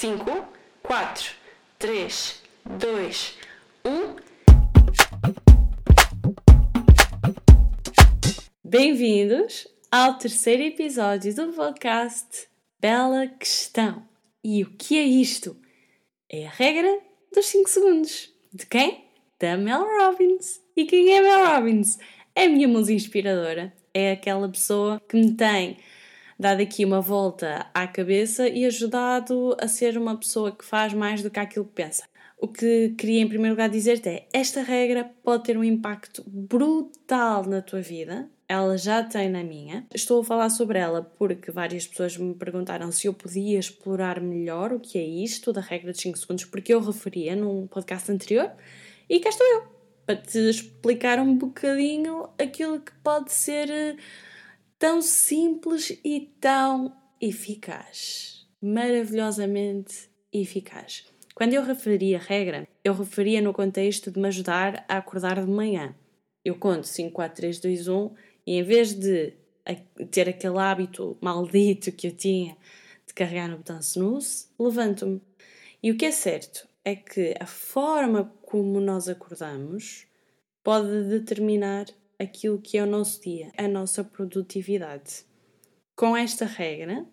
5, 0.00 0.24
4, 0.82 1.30
3, 1.78 2.42
2, 2.78 3.38
1. 3.84 4.16
Bem-vindos 8.64 9.68
ao 9.92 10.16
terceiro 10.16 10.62
episódio 10.62 11.34
do 11.34 11.52
podcast 11.52 12.48
Bela 12.80 13.26
Questão. 13.26 14.02
E 14.42 14.62
o 14.62 14.70
que 14.70 14.98
é 14.98 15.02
isto? 15.02 15.54
É 16.32 16.46
a 16.46 16.50
regra 16.50 16.98
dos 17.30 17.44
5 17.44 17.68
segundos. 17.68 18.32
De 18.54 18.64
quem? 18.64 19.04
Da 19.38 19.58
Mel 19.58 19.84
Robbins. 19.84 20.62
E 20.74 20.86
quem 20.86 21.12
é 21.12 21.20
Mel 21.20 21.46
Robbins? 21.46 21.98
É 22.34 22.46
a 22.46 22.48
minha 22.48 22.66
musa 22.66 22.90
inspiradora. 22.90 23.70
É 23.92 24.12
aquela 24.12 24.48
pessoa 24.48 24.98
que 25.06 25.14
me 25.18 25.34
tem 25.34 25.76
dado 26.40 26.62
aqui 26.62 26.86
uma 26.86 27.02
volta 27.02 27.66
à 27.74 27.86
cabeça 27.86 28.48
e 28.48 28.64
ajudado 28.64 29.54
a 29.60 29.68
ser 29.68 29.98
uma 29.98 30.16
pessoa 30.16 30.50
que 30.50 30.64
faz 30.64 30.94
mais 30.94 31.22
do 31.22 31.30
que 31.30 31.38
aquilo 31.38 31.66
que 31.66 31.74
pensa. 31.74 32.04
O 32.38 32.48
que 32.48 32.94
queria 32.96 33.20
em 33.20 33.28
primeiro 33.28 33.52
lugar 33.52 33.68
dizer-te 33.68 34.08
é: 34.08 34.26
esta 34.32 34.62
regra 34.62 35.04
pode 35.22 35.44
ter 35.44 35.58
um 35.58 35.62
impacto 35.62 36.24
brutal 36.26 37.44
na 37.44 37.60
tua 37.60 37.82
vida. 37.82 38.26
Ela 38.48 38.78
já 38.78 39.04
tem 39.04 39.28
na 39.28 39.44
minha. 39.44 39.86
Estou 39.94 40.22
a 40.22 40.24
falar 40.24 40.48
sobre 40.48 40.78
ela 40.78 41.02
porque 41.18 41.52
várias 41.52 41.86
pessoas 41.86 42.16
me 42.16 42.34
perguntaram 42.34 42.90
se 42.90 43.06
eu 43.06 43.12
podia 43.12 43.58
explorar 43.58 44.18
melhor 44.18 44.72
o 44.72 44.80
que 44.80 44.98
é 44.98 45.04
isto 45.04 45.52
da 45.52 45.60
regra 45.60 45.92
de 45.92 46.00
5 46.00 46.16
segundos, 46.16 46.46
porque 46.46 46.72
eu 46.72 46.80
referia 46.80 47.36
num 47.36 47.66
podcast 47.66 48.10
anterior 48.10 48.50
e 49.10 49.20
cá 49.20 49.28
estou 49.28 49.46
eu 49.46 49.64
para 50.06 50.16
te 50.16 50.38
explicar 50.38 51.18
um 51.20 51.36
bocadinho 51.36 52.30
aquilo 52.38 52.80
que 52.80 52.92
pode 53.04 53.30
ser 53.30 53.70
eh, 53.70 53.96
tão 54.80 55.02
simples 55.02 55.90
e 56.02 56.32
tão 56.40 56.96
eficaz. 57.20 58.48
Maravilhosamente 58.62 60.08
eficaz. 60.32 61.04
Quando 61.34 61.52
eu 61.52 61.62
referia 61.62 62.16
a 62.16 62.20
regra, 62.20 62.66
eu 62.82 62.94
referia 62.94 63.42
no 63.42 63.52
contexto 63.52 64.10
de 64.10 64.18
me 64.18 64.28
ajudar 64.28 64.86
a 64.88 64.96
acordar 64.96 65.38
de 65.44 65.50
manhã. 65.50 65.94
Eu 66.42 66.56
conto 66.56 66.86
5, 66.86 67.12
4, 67.12 67.36
3, 67.36 67.60
2, 67.60 67.88
1 67.88 68.14
e 68.46 68.58
em 68.58 68.62
vez 68.62 68.94
de 68.94 69.34
ter 70.10 70.30
aquele 70.30 70.56
hábito 70.56 71.14
maldito 71.20 71.92
que 71.92 72.06
eu 72.06 72.12
tinha 72.12 72.56
de 73.06 73.12
carregar 73.12 73.48
no 73.48 73.58
botão 73.58 73.80
snooze, 73.80 74.46
levanto-me. 74.58 75.20
E 75.82 75.90
o 75.90 75.96
que 75.96 76.06
é 76.06 76.10
certo 76.10 76.66
é 76.82 76.96
que 76.96 77.34
a 77.38 77.46
forma 77.46 78.32
como 78.40 78.80
nós 78.80 79.10
acordamos 79.10 80.06
pode 80.64 81.04
determinar 81.04 81.84
aquilo 82.20 82.60
que 82.60 82.76
é 82.76 82.82
o 82.82 82.86
nosso 82.86 83.22
dia, 83.22 83.50
a 83.56 83.66
nossa 83.66 84.04
produtividade. 84.04 85.24
Com 85.96 86.16
esta 86.16 86.44
regra, 86.44 87.06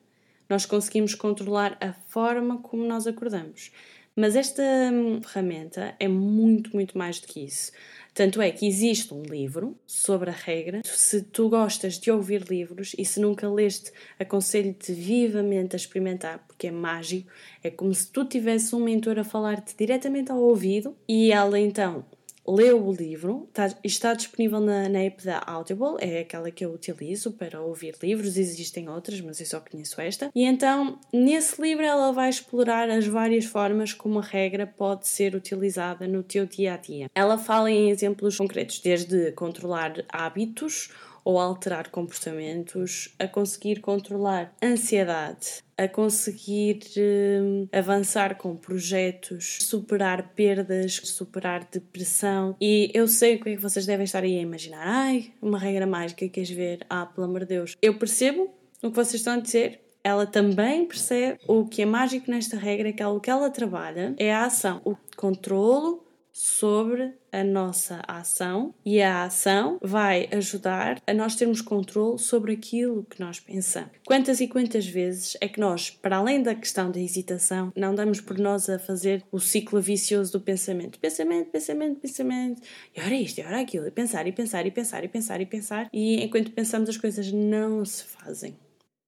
nós 0.49 0.65
conseguimos 0.65 1.15
controlar 1.15 1.77
a 1.79 1.93
forma 1.93 2.57
como 2.59 2.85
nós 2.85 3.07
acordamos. 3.07 3.71
Mas 4.15 4.35
esta 4.35 4.63
hum, 4.91 5.21
ferramenta 5.21 5.95
é 5.99 6.07
muito, 6.07 6.71
muito 6.73 6.97
mais 6.97 7.19
do 7.19 7.27
que 7.27 7.39
isso. 7.39 7.71
Tanto 8.13 8.41
é 8.41 8.49
que 8.49 8.67
existe 8.67 9.13
um 9.13 9.21
livro 9.21 9.77
sobre 9.85 10.31
a 10.31 10.33
regra. 10.33 10.81
Se 10.83 11.21
tu 11.21 11.49
gostas 11.49 11.99
de 11.99 12.09
ouvir 12.09 12.41
livros 12.49 12.95
e 12.97 13.05
se 13.05 13.19
nunca 13.19 13.47
leste, 13.47 13.91
aconselho-te 14.19 14.91
vivamente 14.91 15.75
a 15.75 15.77
experimentar, 15.77 16.43
porque 16.47 16.65
é 16.65 16.71
mágico. 16.71 17.29
É 17.63 17.69
como 17.69 17.93
se 17.93 18.11
tu 18.11 18.25
tivesse 18.25 18.75
um 18.75 18.83
mentor 18.83 19.19
a 19.19 19.23
falar-te 19.23 19.75
diretamente 19.77 20.31
ao 20.31 20.39
ouvido 20.39 20.97
e 21.07 21.31
ela 21.31 21.59
então 21.59 22.03
leu 22.47 22.85
o 22.85 22.93
livro, 22.93 23.47
está, 23.49 23.75
está 23.83 24.13
disponível 24.13 24.59
na, 24.59 24.87
na 24.87 24.99
app 24.99 25.23
da 25.23 25.41
Audible, 25.45 25.97
é 25.99 26.21
aquela 26.21 26.49
que 26.49 26.63
eu 26.63 26.71
utilizo 26.71 27.31
para 27.31 27.61
ouvir 27.61 27.95
livros, 28.01 28.37
existem 28.37 28.87
outras, 28.89 29.19
mas 29.21 29.39
eu 29.39 29.45
só 29.45 29.59
conheço 29.59 29.99
esta. 29.99 30.29
E 30.33 30.43
então, 30.43 30.99
nesse 31.11 31.61
livro, 31.61 31.83
ela 31.83 32.11
vai 32.11 32.29
explorar 32.29 32.89
as 32.89 33.05
várias 33.05 33.45
formas 33.45 33.93
como 33.93 34.19
a 34.19 34.23
regra 34.23 34.65
pode 34.65 35.07
ser 35.07 35.35
utilizada 35.35 36.07
no 36.07 36.23
teu 36.23 36.45
dia 36.45 36.73
a 36.73 36.77
dia. 36.77 37.09
Ela 37.13 37.37
fala 37.37 37.69
em 37.69 37.89
exemplos 37.89 38.37
concretos, 38.37 38.79
desde 38.79 39.31
controlar 39.33 40.05
hábitos 40.09 40.89
ou 41.27 41.37
alterar 41.37 41.89
comportamentos, 41.89 43.13
a 43.19 43.27
conseguir 43.27 43.81
controlar 43.81 44.55
ansiedade, 44.63 45.61
a 45.77 45.85
conseguir 45.85 46.79
uh, 46.95 47.67
avançar 47.77 48.37
com 48.37 48.55
projetos, 48.55 49.57
superar 49.59 50.33
perdas, 50.33 51.01
superar 51.03 51.67
depressão. 51.69 52.55
E 52.61 52.89
eu 52.93 53.09
sei 53.09 53.35
o 53.35 53.43
que 53.43 53.49
é 53.49 53.55
que 53.57 53.61
vocês 53.61 53.85
devem 53.85 54.05
estar 54.05 54.23
aí 54.23 54.39
a 54.39 54.41
imaginar. 54.41 54.81
Ai, 54.87 55.33
uma 55.41 55.59
regra 55.59 55.85
mágica, 55.85 56.29
queres 56.29 56.49
ver? 56.49 56.85
Ah, 56.89 57.05
pelo 57.05 57.27
amor 57.27 57.41
de 57.41 57.47
Deus. 57.47 57.75
Eu 57.81 57.99
percebo 57.99 58.49
o 58.81 58.89
que 58.89 58.95
vocês 58.95 59.15
estão 59.15 59.33
a 59.33 59.41
dizer, 59.41 59.81
ela 60.01 60.25
também 60.25 60.85
percebe 60.85 61.39
o 61.45 61.65
que 61.65 61.81
é 61.81 61.85
mágico 61.85 62.31
nesta 62.31 62.55
regra, 62.55 62.93
que 62.93 63.03
é 63.03 63.07
o 63.07 63.19
que 63.19 63.29
ela 63.29 63.49
trabalha 63.49 64.15
é 64.17 64.33
a 64.33 64.45
ação, 64.45 64.79
o 64.85 64.95
controlo 65.17 66.06
sobre 66.37 67.15
a 67.31 67.43
nossa 67.43 67.99
ação 68.07 68.71
e 68.85 69.01
a 69.01 69.23
ação 69.23 69.79
vai 69.81 70.29
ajudar 70.31 71.01
a 71.07 71.11
nós 71.11 71.35
termos 71.35 71.61
controle 71.61 72.19
sobre 72.19 72.53
aquilo 72.53 73.07
que 73.09 73.19
nós 73.19 73.39
pensamos. 73.39 73.89
Quantas 74.05 74.39
e 74.39 74.47
quantas 74.47 74.85
vezes 74.85 75.35
é 75.41 75.47
que 75.47 75.59
nós, 75.59 75.89
para 75.89 76.17
além 76.17 76.43
da 76.43 76.53
questão 76.53 76.91
da 76.91 76.99
hesitação, 76.99 77.73
não 77.75 77.95
damos 77.95 78.21
por 78.21 78.37
nós 78.37 78.69
a 78.69 78.77
fazer 78.77 79.23
o 79.31 79.39
ciclo 79.39 79.81
vicioso 79.81 80.33
do 80.33 80.39
pensamento? 80.39 80.99
Pensamento, 80.99 81.49
pensamento, 81.49 81.99
pensamento, 81.99 82.61
e 82.95 83.01
ora 83.01 83.15
isto, 83.15 83.39
e 83.39 83.43
ora 83.43 83.59
aquilo, 83.59 83.87
e 83.87 83.91
pensar, 83.91 84.27
e 84.27 84.31
pensar, 84.31 84.67
e 84.67 84.69
pensar, 84.69 85.03
e 85.03 85.07
pensar, 85.07 85.41
e 85.41 85.45
pensar, 85.47 85.89
e 85.91 86.23
enquanto 86.23 86.51
pensamos 86.51 86.87
as 86.87 86.97
coisas 86.97 87.31
não 87.31 87.83
se 87.83 88.03
fazem. 88.03 88.55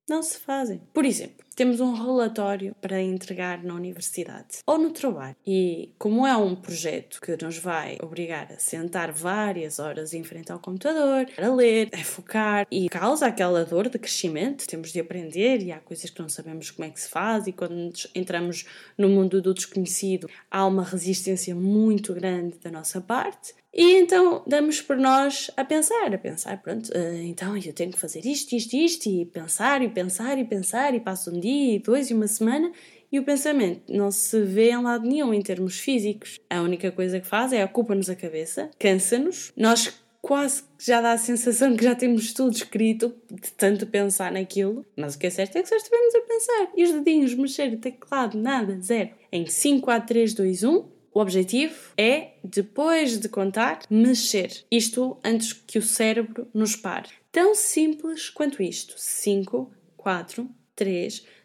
Não 0.10 0.24
se 0.24 0.40
fazem. 0.40 0.82
Por 0.92 1.06
exemplo, 1.06 1.46
temos 1.60 1.82
um 1.82 1.92
relatório 1.92 2.74
para 2.80 3.02
entregar 3.02 3.62
na 3.62 3.74
universidade 3.74 4.60
ou 4.66 4.78
no 4.78 4.92
trabalho. 4.92 5.36
E 5.46 5.94
como 6.00 6.26
é 6.26 6.34
um 6.38 6.56
projeto 6.56 7.20
que 7.20 7.36
nos 7.44 7.58
vai 7.58 7.98
obrigar 8.02 8.50
a 8.54 8.58
sentar 8.58 9.12
várias 9.12 9.78
horas 9.78 10.14
em 10.14 10.24
frente 10.24 10.54
ao 10.54 10.60
computador, 10.60 11.28
a 11.38 11.50
ler, 11.50 11.90
a 11.92 11.98
focar 11.98 12.66
e 12.72 12.88
causa 12.88 13.26
aquela 13.26 13.66
dor 13.66 13.90
de 13.90 14.00
crescimento, 14.00 14.66
temos 14.68 14.94
de 14.94 15.02
aprender 15.02 15.62
e 15.62 15.74
há 15.74 15.80
coisas 15.82 16.10
que 16.10 16.22
não 16.22 16.30
sabemos 16.30 16.72
como 16.72 16.88
é 16.88 16.92
que 16.92 17.02
se 17.02 17.10
faz 17.10 17.46
e 17.46 17.52
quando 17.52 17.92
entramos 18.16 18.66
no 18.98 19.10
mundo 19.10 19.42
do 19.42 19.54
desconhecido 19.54 20.30
há 20.50 20.66
uma 20.66 20.86
resistência 20.86 21.54
muito 21.54 22.14
grande 22.14 22.58
da 22.60 22.72
nossa 22.72 23.02
parte. 23.02 23.54
E 23.74 23.98
então 23.98 24.44
damos 24.48 24.82
por 24.82 24.98
nós 24.98 25.52
a 25.56 25.64
pensar, 25.64 26.14
a 26.14 26.18
pensar, 26.18 26.60
pronto, 26.62 26.90
uh, 26.90 27.22
então 27.22 27.56
eu 27.56 27.72
tenho 27.72 27.92
que 27.92 28.00
fazer 28.00 28.26
isto, 28.26 28.56
isto, 28.56 28.76
isto, 28.76 29.08
e 29.08 29.26
pensar, 29.26 29.84
e 29.84 29.90
pensar, 29.90 30.40
e 30.40 30.44
pensar, 30.44 30.94
e 30.96 31.00
passo 31.00 31.30
um 31.30 31.40
dia, 31.40 31.49
e 31.50 31.80
dois, 31.80 32.10
e 32.10 32.14
uma 32.14 32.28
semana, 32.28 32.72
e 33.12 33.20
o 33.20 33.24
pensamento 33.24 33.82
não 33.92 34.12
se 34.12 34.42
vê 34.42 34.72
em 34.72 34.82
lado 34.82 35.08
nenhum 35.08 35.34
em 35.34 35.42
termos 35.42 35.80
físicos. 35.80 36.40
A 36.50 36.62
única 36.62 36.92
coisa 36.92 37.20
que 37.20 37.28
faz 37.28 37.52
é 37.52 37.64
ocupa-nos 37.64 38.10
a 38.10 38.16
cabeça, 38.16 38.70
cansa-nos, 38.78 39.52
nós 39.58 39.94
quase 40.22 40.64
já 40.78 41.02
dá 41.02 41.14
a 41.14 41.18
sensação 41.18 41.76
que 41.76 41.84
já 41.84 41.96
temos 41.96 42.34
tudo 42.34 42.56
escrito 42.56 43.14
de 43.32 43.52
tanto 43.54 43.88
pensar 43.88 44.32
naquilo, 44.32 44.86
mas 44.96 45.16
o 45.16 45.20
que 45.20 45.28
é 45.28 45.30
certo 45.30 45.56
é 45.56 45.62
que 45.62 45.70
só 45.70 45.76
estivemos 45.76 46.14
a 46.16 46.22
pensar. 46.22 46.72
E 46.76 46.84
os 46.84 46.92
dedinhos, 46.92 47.34
mexer 47.34 47.78
teclado, 47.78 48.38
nada, 48.38 48.80
zero. 48.82 49.10
Em 49.32 49.46
5, 49.46 49.82
4, 49.82 50.08
3, 50.08 50.34
2, 50.34 50.64
1 50.64 51.00
o 51.12 51.20
objetivo 51.20 51.74
é, 51.98 52.34
depois 52.44 53.20
de 53.20 53.28
contar, 53.28 53.80
mexer. 53.90 54.64
Isto 54.72 55.18
antes 55.24 55.54
que 55.54 55.80
o 55.80 55.82
cérebro 55.82 56.48
nos 56.54 56.76
pare. 56.76 57.10
Tão 57.32 57.56
simples 57.56 58.30
quanto 58.30 58.62
isto. 58.62 58.94
5, 58.96 59.72
4, 59.98 60.50
3, 60.76 61.20
2, 61.20 61.39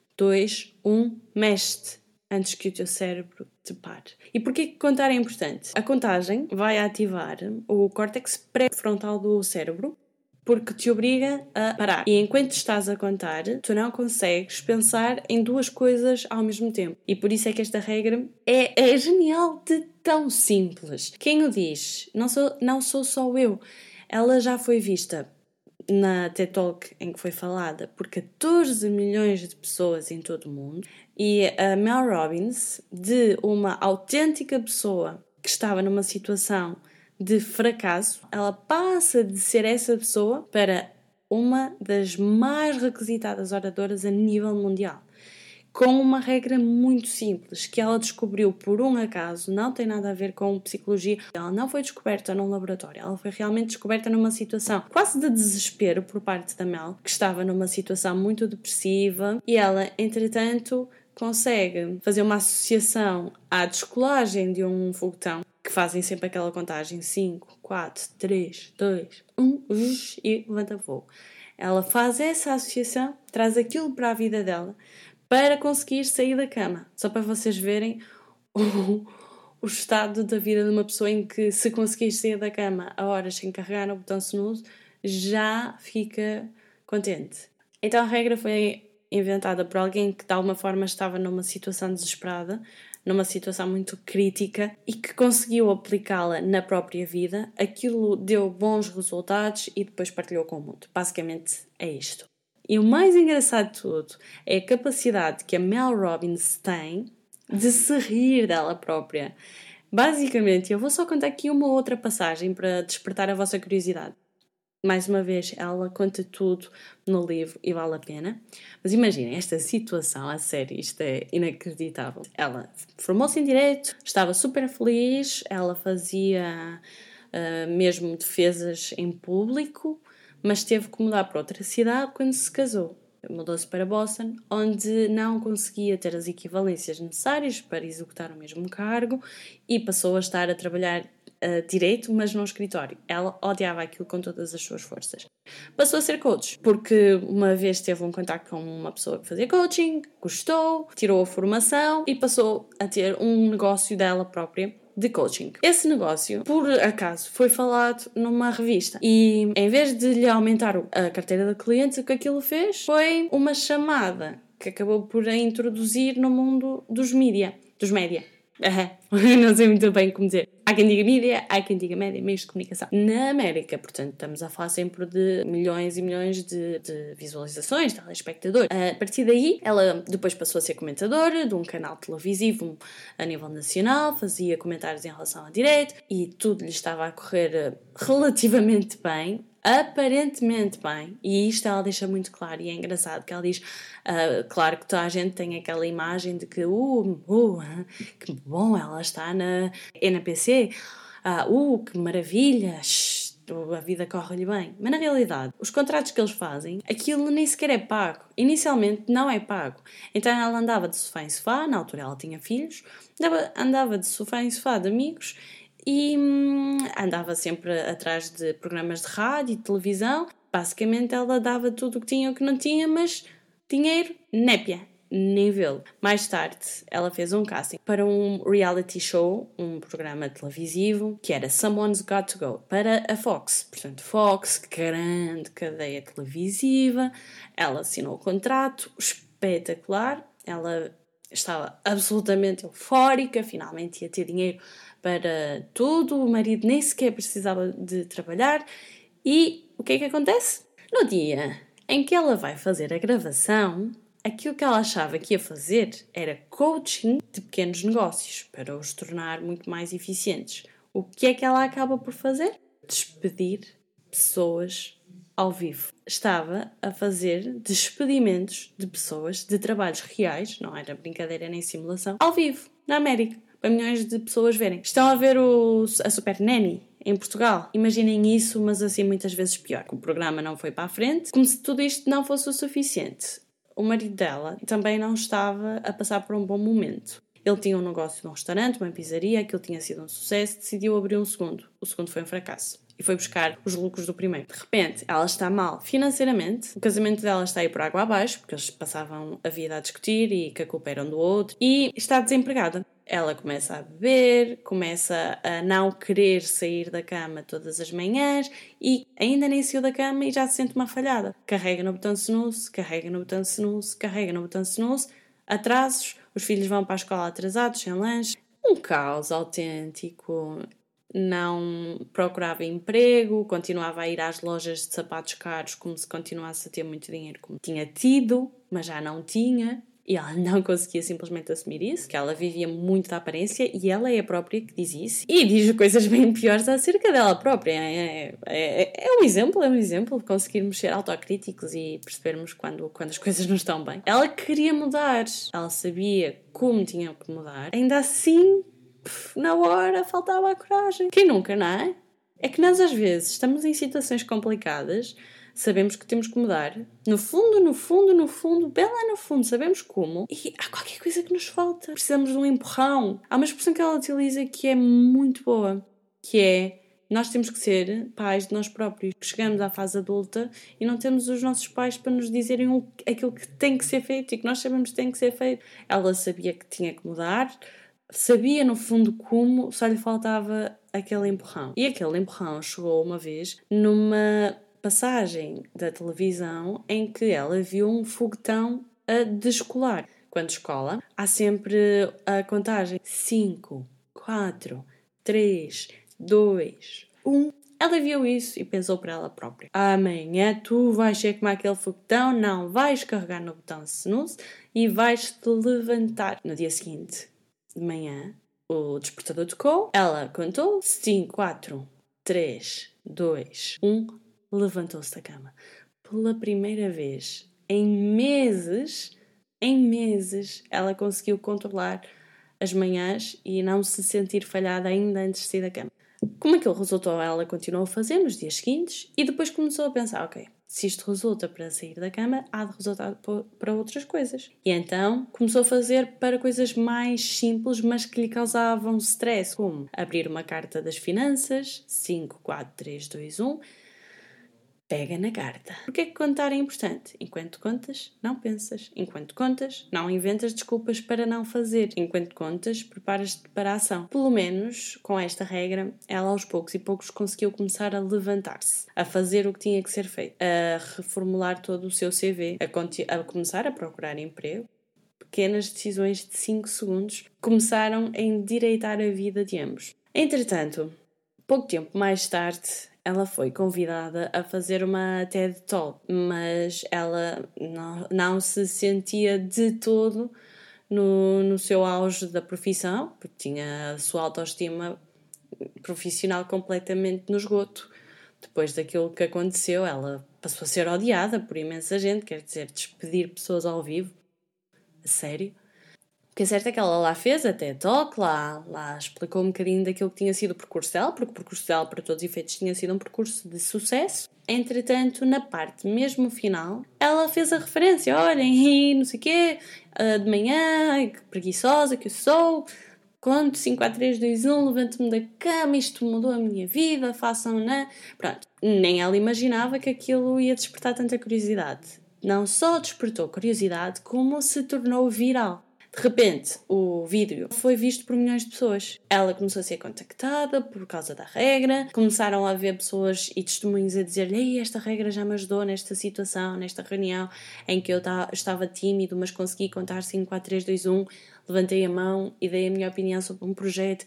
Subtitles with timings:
[0.84, 1.98] 1, mexe-te
[2.30, 4.12] antes que o teu cérebro te pare.
[4.32, 5.70] E porquê que contar é importante?
[5.74, 7.38] A contagem vai ativar
[7.68, 9.96] o córtex pré-frontal do cérebro
[10.44, 12.04] porque te obriga a parar.
[12.06, 16.98] E enquanto estás a contar, tu não consegues pensar em duas coisas ao mesmo tempo.
[17.08, 21.12] E por isso é que esta regra é, é genial de tão simples.
[21.18, 22.10] Quem o diz?
[22.14, 23.58] Não sou, não sou só eu.
[24.06, 25.28] Ela já foi vista
[25.90, 30.52] na TED Talk em que foi falada por 14 milhões de pessoas em todo o
[30.52, 30.86] mundo
[31.16, 36.76] e a Mel Robbins, de uma autêntica pessoa que estava numa situação
[37.20, 40.90] de fracasso, ela passa de ser essa pessoa para
[41.30, 45.03] uma das mais requisitadas oradoras a nível mundial.
[45.74, 50.14] Com uma regra muito simples que ela descobriu por um acaso, não tem nada a
[50.14, 51.18] ver com psicologia.
[51.34, 56.00] Ela não foi descoberta num laboratório, ela foi realmente descoberta numa situação quase de desespero
[56.00, 62.22] por parte da Mel, que estava numa situação muito depressiva e ela, entretanto, consegue fazer
[62.22, 68.74] uma associação à descolagem de um foguetão, que fazem sempre aquela contagem 5, 4, 3,
[68.78, 69.62] 2, 1
[70.22, 71.08] e levanta fogo.
[71.56, 74.76] Ela faz essa associação, traz aquilo para a vida dela
[75.28, 76.86] para conseguir sair da cama.
[76.96, 78.00] Só para vocês verem
[78.54, 79.04] o,
[79.60, 83.04] o estado da vida de uma pessoa em que, se conseguir sair da cama a
[83.06, 84.64] horas sem carregar no botão snooze,
[85.02, 86.48] já fica
[86.86, 87.48] contente.
[87.82, 92.60] Então a regra foi inventada por alguém que de alguma forma estava numa situação desesperada,
[93.04, 99.68] numa situação muito crítica e que conseguiu aplicá-la na própria vida, aquilo deu bons resultados
[99.76, 100.86] e depois partilhou com o mundo.
[100.92, 102.33] Basicamente é isto.
[102.68, 104.14] E o mais engraçado de tudo
[104.46, 107.06] é a capacidade que a Mel Robbins tem
[107.48, 109.34] de se rir dela própria.
[109.92, 114.14] Basicamente, eu vou só contar aqui uma outra passagem para despertar a vossa curiosidade
[114.84, 116.68] mais uma vez, ela conta tudo
[117.06, 118.38] no livro e vale a pena.
[118.82, 122.22] Mas imaginem esta situação, a sério, isto é inacreditável.
[122.34, 126.80] Ela formou-se em Direito, estava super feliz, ela fazia
[127.32, 129.98] uh, mesmo defesas em público,
[130.44, 132.98] mas teve que mudar para outra cidade quando se casou.
[133.30, 139.22] Mudou-se para Boston, onde não conseguia ter as equivalências necessárias para executar o mesmo cargo
[139.66, 142.98] e passou a estar a trabalhar uh, direito, mas num escritório.
[143.08, 145.24] Ela odiava aquilo com todas as suas forças.
[145.74, 149.48] Passou a ser coach, porque uma vez teve um contato com uma pessoa que fazia
[149.48, 155.52] coaching, gostou, tirou a formação e passou a ter um negócio dela própria de coaching.
[155.62, 161.10] Esse negócio, por acaso, foi falado numa revista e em vez de lhe aumentar a
[161.10, 166.16] carteira de clientes, o que aquilo fez foi uma chamada que acabou por a introduzir
[166.16, 168.24] no mundo dos mídia, dos média.
[169.10, 170.48] não sei muito bem como dizer.
[170.66, 172.88] Há quem diga mídia, há quem diga média, meios de comunicação.
[172.90, 178.00] Na América, portanto, estamos a falar sempre de milhões e milhões de, de visualizações, de
[178.00, 178.68] telespectadores.
[178.70, 182.78] A partir daí, ela depois passou a ser comentadora de um canal televisivo
[183.18, 187.54] a nível nacional, fazia comentários em relação a direito e tudo lhe estava a correr
[187.54, 193.32] eh, relativamente bem aparentemente bem, e isto ela deixa muito claro, e é engraçado que
[193.32, 197.62] ela diz: uh, claro que toda a gente tem aquela imagem de que, uh, uh
[198.20, 200.68] que bom, ela está na NPC,
[201.24, 202.78] uh, uh, que maravilha,
[203.76, 204.74] a vida corre-lhe bem.
[204.78, 208.20] Mas na realidade, os contratos que eles fazem, aquilo nem sequer é pago.
[208.36, 209.80] Inicialmente não é pago.
[210.14, 212.82] Então ela andava de sofá em sofá, na altura ela tinha filhos,
[213.56, 215.36] andava de sofá em sofá de amigos
[215.86, 220.26] e hum, andava sempre atrás de programas de rádio e televisão.
[220.52, 223.24] Basicamente, ela dava tudo o que tinha e o que não tinha, mas
[223.68, 224.80] dinheiro, népia,
[225.52, 225.82] vê-lo.
[226.00, 226.58] Mais tarde,
[226.90, 232.32] ela fez um casting para um reality show, um programa televisivo, que era Someone's Got
[232.32, 233.66] to Go, para a Fox.
[233.70, 237.12] Portanto, Fox, grande cadeia televisiva.
[237.56, 240.26] Ela assinou o contrato, espetacular.
[240.44, 240.94] Ela
[241.30, 244.58] estava absolutamente eufórica, finalmente ia ter dinheiro
[245.04, 248.64] para tudo, o marido nem sequer precisava de trabalhar.
[249.22, 250.62] E o que é que acontece?
[250.90, 253.92] No dia em que ela vai fazer a gravação,
[254.24, 259.42] aquilo que ela achava que ia fazer era coaching de pequenos negócios para os tornar
[259.42, 260.64] muito mais eficientes.
[260.90, 262.58] O que é que ela acaba por fazer?
[262.88, 263.60] Despedir
[264.10, 264.98] pessoas
[265.36, 265.92] ao vivo.
[266.06, 272.32] Estava a fazer despedimentos de pessoas de trabalhos reais, não era brincadeira nem simulação, ao
[272.32, 274.82] vivo, na América para milhões de pessoas verem.
[274.84, 277.70] Estão a ver o, a Super Nanny em Portugal.
[277.72, 279.86] Imaginem isso, mas assim muitas vezes pior.
[279.90, 283.40] O programa não foi para a frente, como se tudo isto não fosse o suficiente.
[283.74, 287.22] O marido dela também não estava a passar por um bom momento.
[287.42, 290.94] Ele tinha um negócio de um restaurante, uma pizzaria, aquilo tinha sido um sucesso, decidiu
[290.94, 291.64] abrir um segundo.
[291.80, 294.46] O segundo foi um fracasso e foi buscar os lucros do primeiro.
[294.46, 298.54] De repente, ela está mal financeiramente, o casamento dela está aí por água abaixo, porque
[298.54, 301.90] eles passavam a vida a discutir e que a culpa era um do outro, e
[301.96, 302.84] está desempregada.
[303.06, 309.06] Ela começa a beber, começa a não querer sair da cama todas as manhãs e
[309.18, 311.34] ainda nem saiu da cama e já se sente uma falhada.
[311.46, 315.08] Carrega no botão snooze, carrega no botão snooze, carrega no botão snooze,
[315.46, 318.36] atrasos, os filhos vão para a escola atrasados, sem lanche.
[318.64, 320.62] Um caos autêntico.
[321.14, 326.72] Não procurava emprego, continuava a ir às lojas de sapatos caros como se continuasse a
[326.72, 329.80] ter muito dinheiro como tinha tido, mas já não tinha.
[330.06, 334.10] E ela não conseguia simplesmente assumir isso, que ela vivia muito da aparência e ela
[334.10, 335.24] é a própria que diz isso.
[335.26, 337.72] E diz coisas bem piores acerca dela própria.
[337.72, 342.90] É, é, é um exemplo, é um exemplo de conseguirmos ser autocríticos e percebermos quando,
[342.90, 344.02] quando as coisas não estão bem.
[344.04, 348.62] Ela queria mudar, ela sabia como tinha que mudar, ainda assim,
[349.34, 351.08] na hora, faltava a coragem.
[351.08, 351.94] Quem nunca, não é?
[352.38, 355.16] É que nós às vezes estamos em situações complicadas
[355.54, 356.78] sabemos que temos que mudar.
[357.06, 360.26] No fundo, no fundo, no fundo, bem lá no fundo, sabemos como.
[360.28, 361.92] E há qualquer coisa que nos falta.
[361.92, 363.20] Precisamos de um empurrão.
[363.30, 365.86] Há uma expressão que ela utiliza que é muito boa,
[366.20, 369.14] que é nós temos que ser pais de nós próprios.
[369.22, 373.46] Chegamos à fase adulta e não temos os nossos pais para nos dizerem aquilo que
[373.46, 375.64] tem que ser feito e que nós sabemos que tem que ser feito.
[375.88, 377.56] Ela sabia que tinha que mudar,
[378.10, 381.72] sabia no fundo como, só lhe faltava aquele empurrão.
[381.76, 388.04] E aquele empurrão chegou uma vez numa passagem da televisão em que ela viu um
[388.04, 390.06] foguetão a descolar.
[390.28, 394.84] Quando escola, há sempre a contagem 5, 4,
[395.22, 395.88] 3,
[396.20, 397.52] 2, 1.
[397.80, 402.38] Ela viu isso e pensou para ela própria: amanhã tu vais ser como aquele foguetão,
[402.38, 404.36] não vais carregar no botão snooze
[404.74, 406.40] e vais te levantar.
[406.44, 407.26] No dia seguinte,
[407.74, 408.34] de manhã,
[408.68, 411.88] o despertador tocou, ela contou 5, 4,
[412.22, 414.23] 3, 2, 1,
[414.54, 415.54] levantou-se da cama.
[416.02, 419.16] Pela primeira vez em meses,
[419.60, 422.02] em meses, ela conseguiu controlar
[422.60, 425.90] as manhãs e não se sentir falhada ainda antes de sair da cama.
[426.38, 430.24] Como aquilo resultou, ela continuou a fazer nos dias seguintes e depois começou a pensar:
[430.24, 433.18] ok, se isto resulta para sair da cama, há de resultar
[433.58, 434.50] para outras coisas.
[434.64, 439.88] E então começou a fazer para coisas mais simples, mas que lhe causavam stress, como
[439.92, 443.60] abrir uma carta das finanças, 5, 4, 3, 2, 1
[444.86, 445.74] Pega na carta.
[445.86, 447.16] Porque é que contar é importante?
[447.18, 448.90] Enquanto contas, não pensas.
[448.94, 451.88] Enquanto contas, não inventas desculpas para não fazer.
[451.96, 454.06] Enquanto contas, preparas-te para a ação.
[454.08, 459.04] Pelo menos, com esta regra, ela aos poucos e poucos conseguiu começar a levantar-se, a
[459.06, 463.24] fazer o que tinha que ser feito, a reformular todo o seu CV, a, a
[463.24, 464.68] começar a procurar emprego,
[465.18, 469.96] pequenas decisões de 5 segundos começaram a endireitar a vida de ambos.
[470.14, 470.92] Entretanto,
[471.46, 478.08] pouco tempo mais tarde, ela foi convidada a fazer uma TED Talk, mas ela não,
[478.10, 480.32] não se sentia de todo
[480.88, 484.98] no, no seu auge da profissão, porque tinha a sua autoestima
[485.82, 487.90] profissional completamente no esgoto.
[488.40, 493.28] Depois daquilo que aconteceu, ela passou a ser odiada por imensa gente, quer dizer, despedir
[493.28, 494.12] pessoas ao vivo.
[495.04, 495.54] A sério.
[496.34, 499.46] O que é certo é que ela lá fez até talk, lá, lá explicou um
[499.46, 502.28] bocadinho daquilo que tinha sido o percurso dela, porque o percurso dela, para todos os
[502.28, 504.28] efeitos, tinha sido um percurso de sucesso.
[504.48, 509.58] Entretanto, na parte mesmo final, ela fez a referência: olhem, não sei o quê,
[509.92, 512.66] ah, de manhã, que preguiçosa que eu sou,
[513.20, 517.60] conto 5, 4, 3, 2, 1, levanto-me da cama, isto mudou a minha vida, façam,
[517.60, 517.88] né?
[518.18, 522.02] Pronto, nem ela imaginava que aquilo ia despertar tanta curiosidade.
[522.20, 525.63] Não só despertou curiosidade, como se tornou viral.
[525.96, 528.98] De repente, o vídeo foi visto por milhões de pessoas.
[529.08, 533.96] Ela começou a ser contactada por causa da regra, começaram a ver pessoas e testemunhos
[533.96, 537.28] a dizer-lhe: esta regra já me ajudou nesta situação, nesta reunião
[537.68, 541.04] em que eu estava tímido, mas consegui contar 5, 4, 3, 2, 1
[541.48, 544.04] levantei a mão e dei a minha opinião sobre um projeto.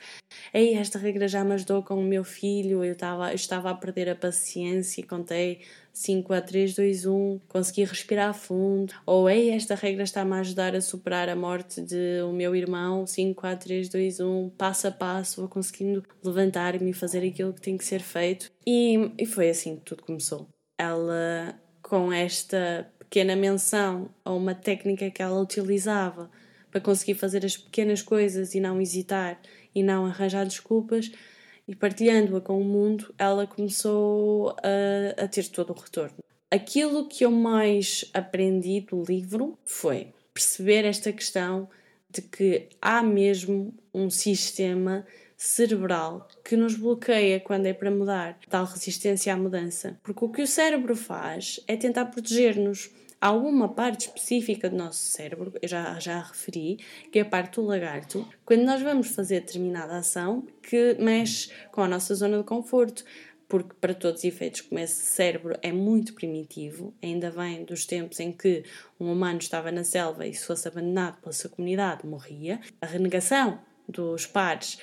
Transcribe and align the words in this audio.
Ei, 0.53 0.75
esta 0.75 0.97
regra 0.97 1.27
já 1.27 1.43
me 1.43 1.53
ajudou 1.53 1.83
com 1.83 1.95
o 1.95 2.03
meu 2.03 2.23
filho, 2.23 2.83
eu 2.83 2.93
estava, 2.93 3.31
eu 3.31 3.35
estava 3.35 3.69
a 3.69 3.75
perder 3.75 4.09
a 4.09 4.15
paciência 4.15 5.01
e 5.01 5.03
contei 5.03 5.61
5 5.97 6.31
a 6.31 6.41
3, 6.41 6.75
2, 6.75 7.05
1, 7.07 7.39
consegui 7.47 7.83
respirar 7.83 8.33
fundo. 8.33 8.93
Ou, 9.05 9.27
ei, 9.27 9.49
esta 9.49 9.73
regra 9.73 10.03
está-me 10.03 10.33
a 10.33 10.39
ajudar 10.39 10.75
a 10.75 10.81
superar 10.81 11.27
a 11.27 11.35
morte 11.35 11.81
de 11.81 12.21
o 12.21 12.31
meu 12.31 12.55
irmão, 12.55 13.07
5 13.07 13.47
a 13.47 13.55
3, 13.55 13.89
2, 13.89 14.19
1, 14.19 14.49
passo 14.51 14.87
a 14.87 14.91
passo, 14.91 15.41
vou 15.41 15.49
conseguindo 15.49 16.03
levantar-me 16.23 16.91
e 16.91 16.93
fazer 16.93 17.27
aquilo 17.27 17.51
que 17.51 17.61
tem 17.61 17.77
que 17.77 17.83
ser 17.83 17.99
feito. 17.99 18.51
E, 18.65 19.11
e 19.17 19.25
foi 19.25 19.49
assim 19.49 19.77
que 19.77 19.85
tudo 19.85 20.03
começou. 20.03 20.47
Ela, 20.77 21.59
com 21.81 22.13
esta 22.13 22.87
pequena 22.99 23.35
menção 23.35 24.09
a 24.23 24.31
uma 24.31 24.53
técnica 24.53 25.09
que 25.09 25.21
ela 25.21 25.41
utilizava 25.41 26.29
para 26.69 26.79
conseguir 26.79 27.15
fazer 27.15 27.43
as 27.43 27.57
pequenas 27.57 28.03
coisas 28.03 28.53
e 28.53 28.59
não 28.59 28.79
hesitar 28.79 29.39
e 29.73 29.81
não 29.81 30.05
arranjar 30.05 30.45
desculpas 30.45 31.11
e 31.67 31.75
partilhando-a 31.75 32.41
com 32.41 32.59
o 32.59 32.63
mundo, 32.63 33.13
ela 33.17 33.45
começou 33.45 34.55
a, 34.63 35.23
a 35.23 35.27
ter 35.27 35.47
todo 35.49 35.71
o 35.71 35.79
retorno. 35.79 36.17
Aquilo 36.49 37.07
que 37.07 37.25
eu 37.25 37.31
mais 37.31 38.09
aprendi 38.13 38.81
do 38.81 39.03
livro 39.03 39.57
foi 39.65 40.13
perceber 40.33 40.85
esta 40.85 41.11
questão 41.11 41.67
de 42.09 42.21
que 42.21 42.69
há 42.81 43.03
mesmo 43.03 43.73
um 43.93 44.09
sistema 44.09 45.05
cerebral 45.35 46.27
que 46.43 46.55
nos 46.55 46.75
bloqueia 46.75 47.39
quando 47.39 47.65
é 47.65 47.73
para 47.73 47.91
mudar, 47.91 48.39
tal 48.49 48.65
resistência 48.65 49.33
à 49.33 49.37
mudança. 49.37 49.99
Porque 50.03 50.23
o 50.23 50.29
que 50.29 50.41
o 50.41 50.47
cérebro 50.47 50.95
faz 50.95 51.59
é 51.67 51.75
tentar 51.75 52.05
proteger-nos 52.05 52.89
há 53.19 53.31
uma 53.31 53.69
parte 53.69 54.07
específica 54.07 54.69
do 54.69 54.75
nosso 54.75 54.99
cérebro, 54.99 55.53
eu 55.61 55.67
já, 55.67 55.99
já 55.99 56.21
referi, 56.21 56.79
que 57.11 57.19
é 57.19 57.21
a 57.21 57.25
parte 57.25 57.55
do 57.55 57.65
lagarto, 57.65 58.27
quando 58.45 58.63
nós 58.63 58.81
vamos 58.81 59.07
fazer 59.09 59.41
determinada 59.41 59.97
ação 59.97 60.45
que 60.61 60.95
mexe 60.99 61.51
com 61.71 61.81
a 61.81 61.87
nossa 61.87 62.13
zona 62.15 62.37
de 62.37 62.43
conforto. 62.43 63.03
Porque, 63.49 63.73
para 63.79 63.93
todos 63.93 64.19
os 64.19 64.25
efeitos, 64.25 64.59
como 64.59 64.77
esse 64.77 65.05
cérebro 65.05 65.57
é 65.61 65.71
muito 65.71 66.13
primitivo, 66.13 66.93
ainda 67.01 67.31
vem 67.31 67.63
dos 67.63 67.85
tempos 67.85 68.19
em 68.19 68.33
que 68.33 68.65
um 68.99 69.09
humano 69.09 69.39
estava 69.39 69.71
na 69.71 69.85
selva 69.85 70.27
e, 70.27 70.33
se 70.33 70.45
fosse 70.45 70.67
abandonado 70.67 71.21
pela 71.21 71.31
sua 71.31 71.49
comunidade, 71.49 72.05
morria, 72.05 72.59
a 72.81 72.85
renegação 72.85 73.57
dos 73.87 74.25
pares 74.25 74.77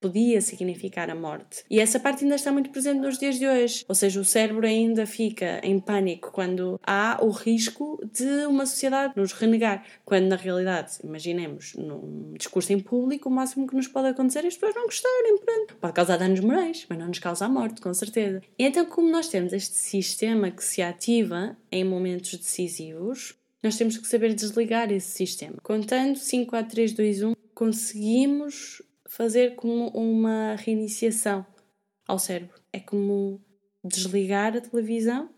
podia 0.00 0.40
significar 0.40 1.10
a 1.10 1.14
morte. 1.14 1.64
E 1.70 1.80
essa 1.80 1.98
parte 1.98 2.24
ainda 2.24 2.36
está 2.36 2.52
muito 2.52 2.70
presente 2.70 3.00
nos 3.00 3.18
dias 3.18 3.38
de 3.38 3.46
hoje. 3.46 3.84
Ou 3.88 3.94
seja, 3.94 4.20
o 4.20 4.24
cérebro 4.24 4.66
ainda 4.66 5.06
fica 5.06 5.60
em 5.62 5.78
pânico 5.80 6.30
quando 6.32 6.80
há 6.86 7.18
o 7.22 7.30
risco 7.30 8.00
de 8.12 8.46
uma 8.46 8.66
sociedade 8.66 9.14
nos 9.16 9.32
renegar. 9.32 9.84
Quando 10.04 10.26
na 10.26 10.36
realidade, 10.36 10.92
imaginemos, 11.02 11.74
num 11.74 12.34
discurso 12.36 12.72
em 12.72 12.80
público, 12.80 13.28
o 13.28 13.32
máximo 13.32 13.66
que 13.66 13.74
nos 13.74 13.88
pode 13.88 14.08
acontecer 14.08 14.44
é 14.44 14.48
as 14.48 14.54
pessoas 14.54 14.74
não 14.74 14.84
gostarem. 14.84 15.38
Pronto. 15.38 15.76
Pode 15.76 15.92
causar 15.92 16.16
danos 16.16 16.40
morais, 16.40 16.86
mas 16.88 16.98
não 16.98 17.08
nos 17.08 17.18
causa 17.18 17.46
a 17.46 17.48
morte, 17.48 17.80
com 17.80 17.92
certeza. 17.92 18.42
E 18.58 18.64
então, 18.64 18.84
como 18.86 19.10
nós 19.10 19.28
temos 19.28 19.52
este 19.52 19.76
sistema 19.76 20.50
que 20.50 20.64
se 20.64 20.82
ativa 20.82 21.56
em 21.70 21.84
momentos 21.84 22.34
decisivos, 22.36 23.34
nós 23.62 23.76
temos 23.76 23.96
que 23.96 24.06
saber 24.06 24.34
desligar 24.34 24.92
esse 24.92 25.10
sistema. 25.10 25.56
Contando 25.62 26.16
5, 26.16 26.50
4, 26.50 26.70
3, 26.70 26.92
2, 26.92 27.22
1, 27.22 27.32
conseguimos 27.54 28.82
fazer 29.16 29.56
como 29.56 29.88
uma 29.88 30.56
reiniciação 30.56 31.46
ao 32.06 32.18
cérebro. 32.18 32.60
É 32.70 32.78
como 32.78 33.40
desligar 33.82 34.54
a 34.54 34.60
televisão, 34.60 35.30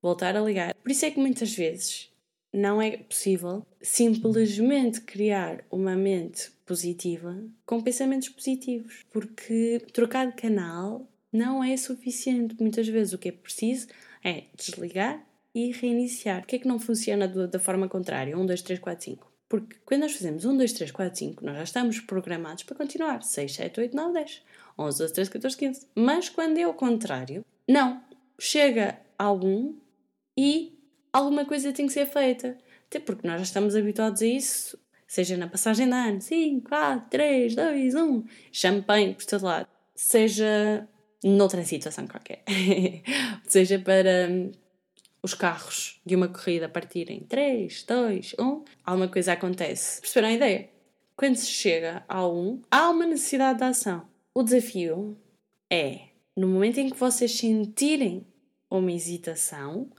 voltar 0.00 0.36
a 0.36 0.40
ligar. 0.40 0.74
Por 0.74 0.90
isso 0.92 1.04
é 1.04 1.10
que 1.10 1.18
muitas 1.18 1.52
vezes 1.52 2.08
não 2.52 2.80
é 2.80 2.96
possível 2.96 3.66
simplesmente 3.82 5.00
criar 5.00 5.64
uma 5.70 5.96
mente 5.96 6.52
positiva 6.64 7.36
com 7.66 7.82
pensamentos 7.82 8.28
positivos, 8.28 9.04
porque 9.10 9.84
trocar 9.92 10.28
de 10.28 10.36
canal 10.36 11.10
não 11.32 11.64
é 11.64 11.76
suficiente. 11.76 12.54
Muitas 12.60 12.86
vezes 12.86 13.12
o 13.12 13.18
que 13.18 13.28
é 13.28 13.32
preciso 13.32 13.88
é 14.24 14.44
desligar 14.56 15.26
e 15.52 15.72
reiniciar. 15.72 16.42
Por 16.42 16.46
que 16.46 16.56
é 16.56 16.58
que 16.60 16.68
não 16.68 16.78
funciona 16.78 17.26
da 17.26 17.58
forma 17.58 17.88
contrária? 17.88 18.38
1, 18.38 18.46
2, 18.46 18.62
3, 18.62 18.78
4, 18.78 19.04
5. 19.04 19.35
Porque 19.48 19.76
quando 19.84 20.02
nós 20.02 20.12
fazemos 20.12 20.44
1, 20.44 20.56
2, 20.56 20.72
3, 20.72 20.90
4, 20.90 21.18
5, 21.18 21.44
nós 21.44 21.56
já 21.56 21.62
estamos 21.62 22.00
programados 22.00 22.64
para 22.64 22.76
continuar. 22.76 23.22
6, 23.22 23.54
7, 23.54 23.80
8, 23.80 23.96
9, 23.96 24.12
10. 24.12 24.42
11, 24.78 24.98
12, 24.98 25.12
13, 25.14 25.30
14, 25.30 25.56
15. 25.56 25.86
Mas 25.94 26.28
quando 26.28 26.58
é 26.58 26.64
ao 26.64 26.74
contrário, 26.74 27.44
não. 27.68 28.02
Chega 28.38 28.98
ao 29.18 29.38
1 29.42 29.78
e 30.36 30.78
alguma 31.12 31.44
coisa 31.44 31.72
tem 31.72 31.86
que 31.86 31.92
ser 31.92 32.06
feita. 32.06 32.58
Até 32.88 33.00
porque 33.00 33.26
nós 33.26 33.38
já 33.38 33.44
estamos 33.44 33.74
habituados 33.74 34.22
a 34.22 34.26
isso, 34.26 34.78
seja 35.06 35.36
na 35.36 35.48
passagem 35.48 35.86
de 35.86 35.92
ano, 35.92 36.20
5, 36.20 36.68
4, 36.68 37.06
3, 37.10 37.54
2, 37.54 37.94
1, 37.94 38.24
champanhe 38.52 39.14
por 39.14 39.24
todo 39.24 39.44
lado, 39.44 39.68
seja 39.94 40.88
noutra 41.24 41.64
situação 41.64 42.06
qualquer, 42.06 42.44
seja 43.48 43.78
para 43.78 44.28
hum, 44.30 44.52
os 45.26 45.34
carros 45.34 46.00
de 46.06 46.14
uma 46.14 46.28
corrida 46.28 46.68
partirem 46.68 47.18
3, 47.18 47.82
2, 47.82 48.36
1, 48.38 48.64
alguma 48.84 49.08
coisa 49.08 49.32
acontece. 49.32 50.00
Perceberam 50.00 50.28
a 50.28 50.32
ideia? 50.32 50.70
Quando 51.16 51.34
se 51.34 51.48
chega 51.48 52.04
ao 52.08 52.32
1, 52.32 52.62
há 52.70 52.90
uma 52.90 53.04
necessidade 53.04 53.58
de 53.58 53.64
ação. 53.64 54.06
O 54.32 54.44
desafio 54.44 55.18
é, 55.68 56.10
no 56.36 56.46
momento 56.46 56.78
em 56.78 56.88
que 56.88 56.96
vocês 56.96 57.36
sentirem 57.36 58.24
uma 58.70 58.92
hesitação, 58.92 59.90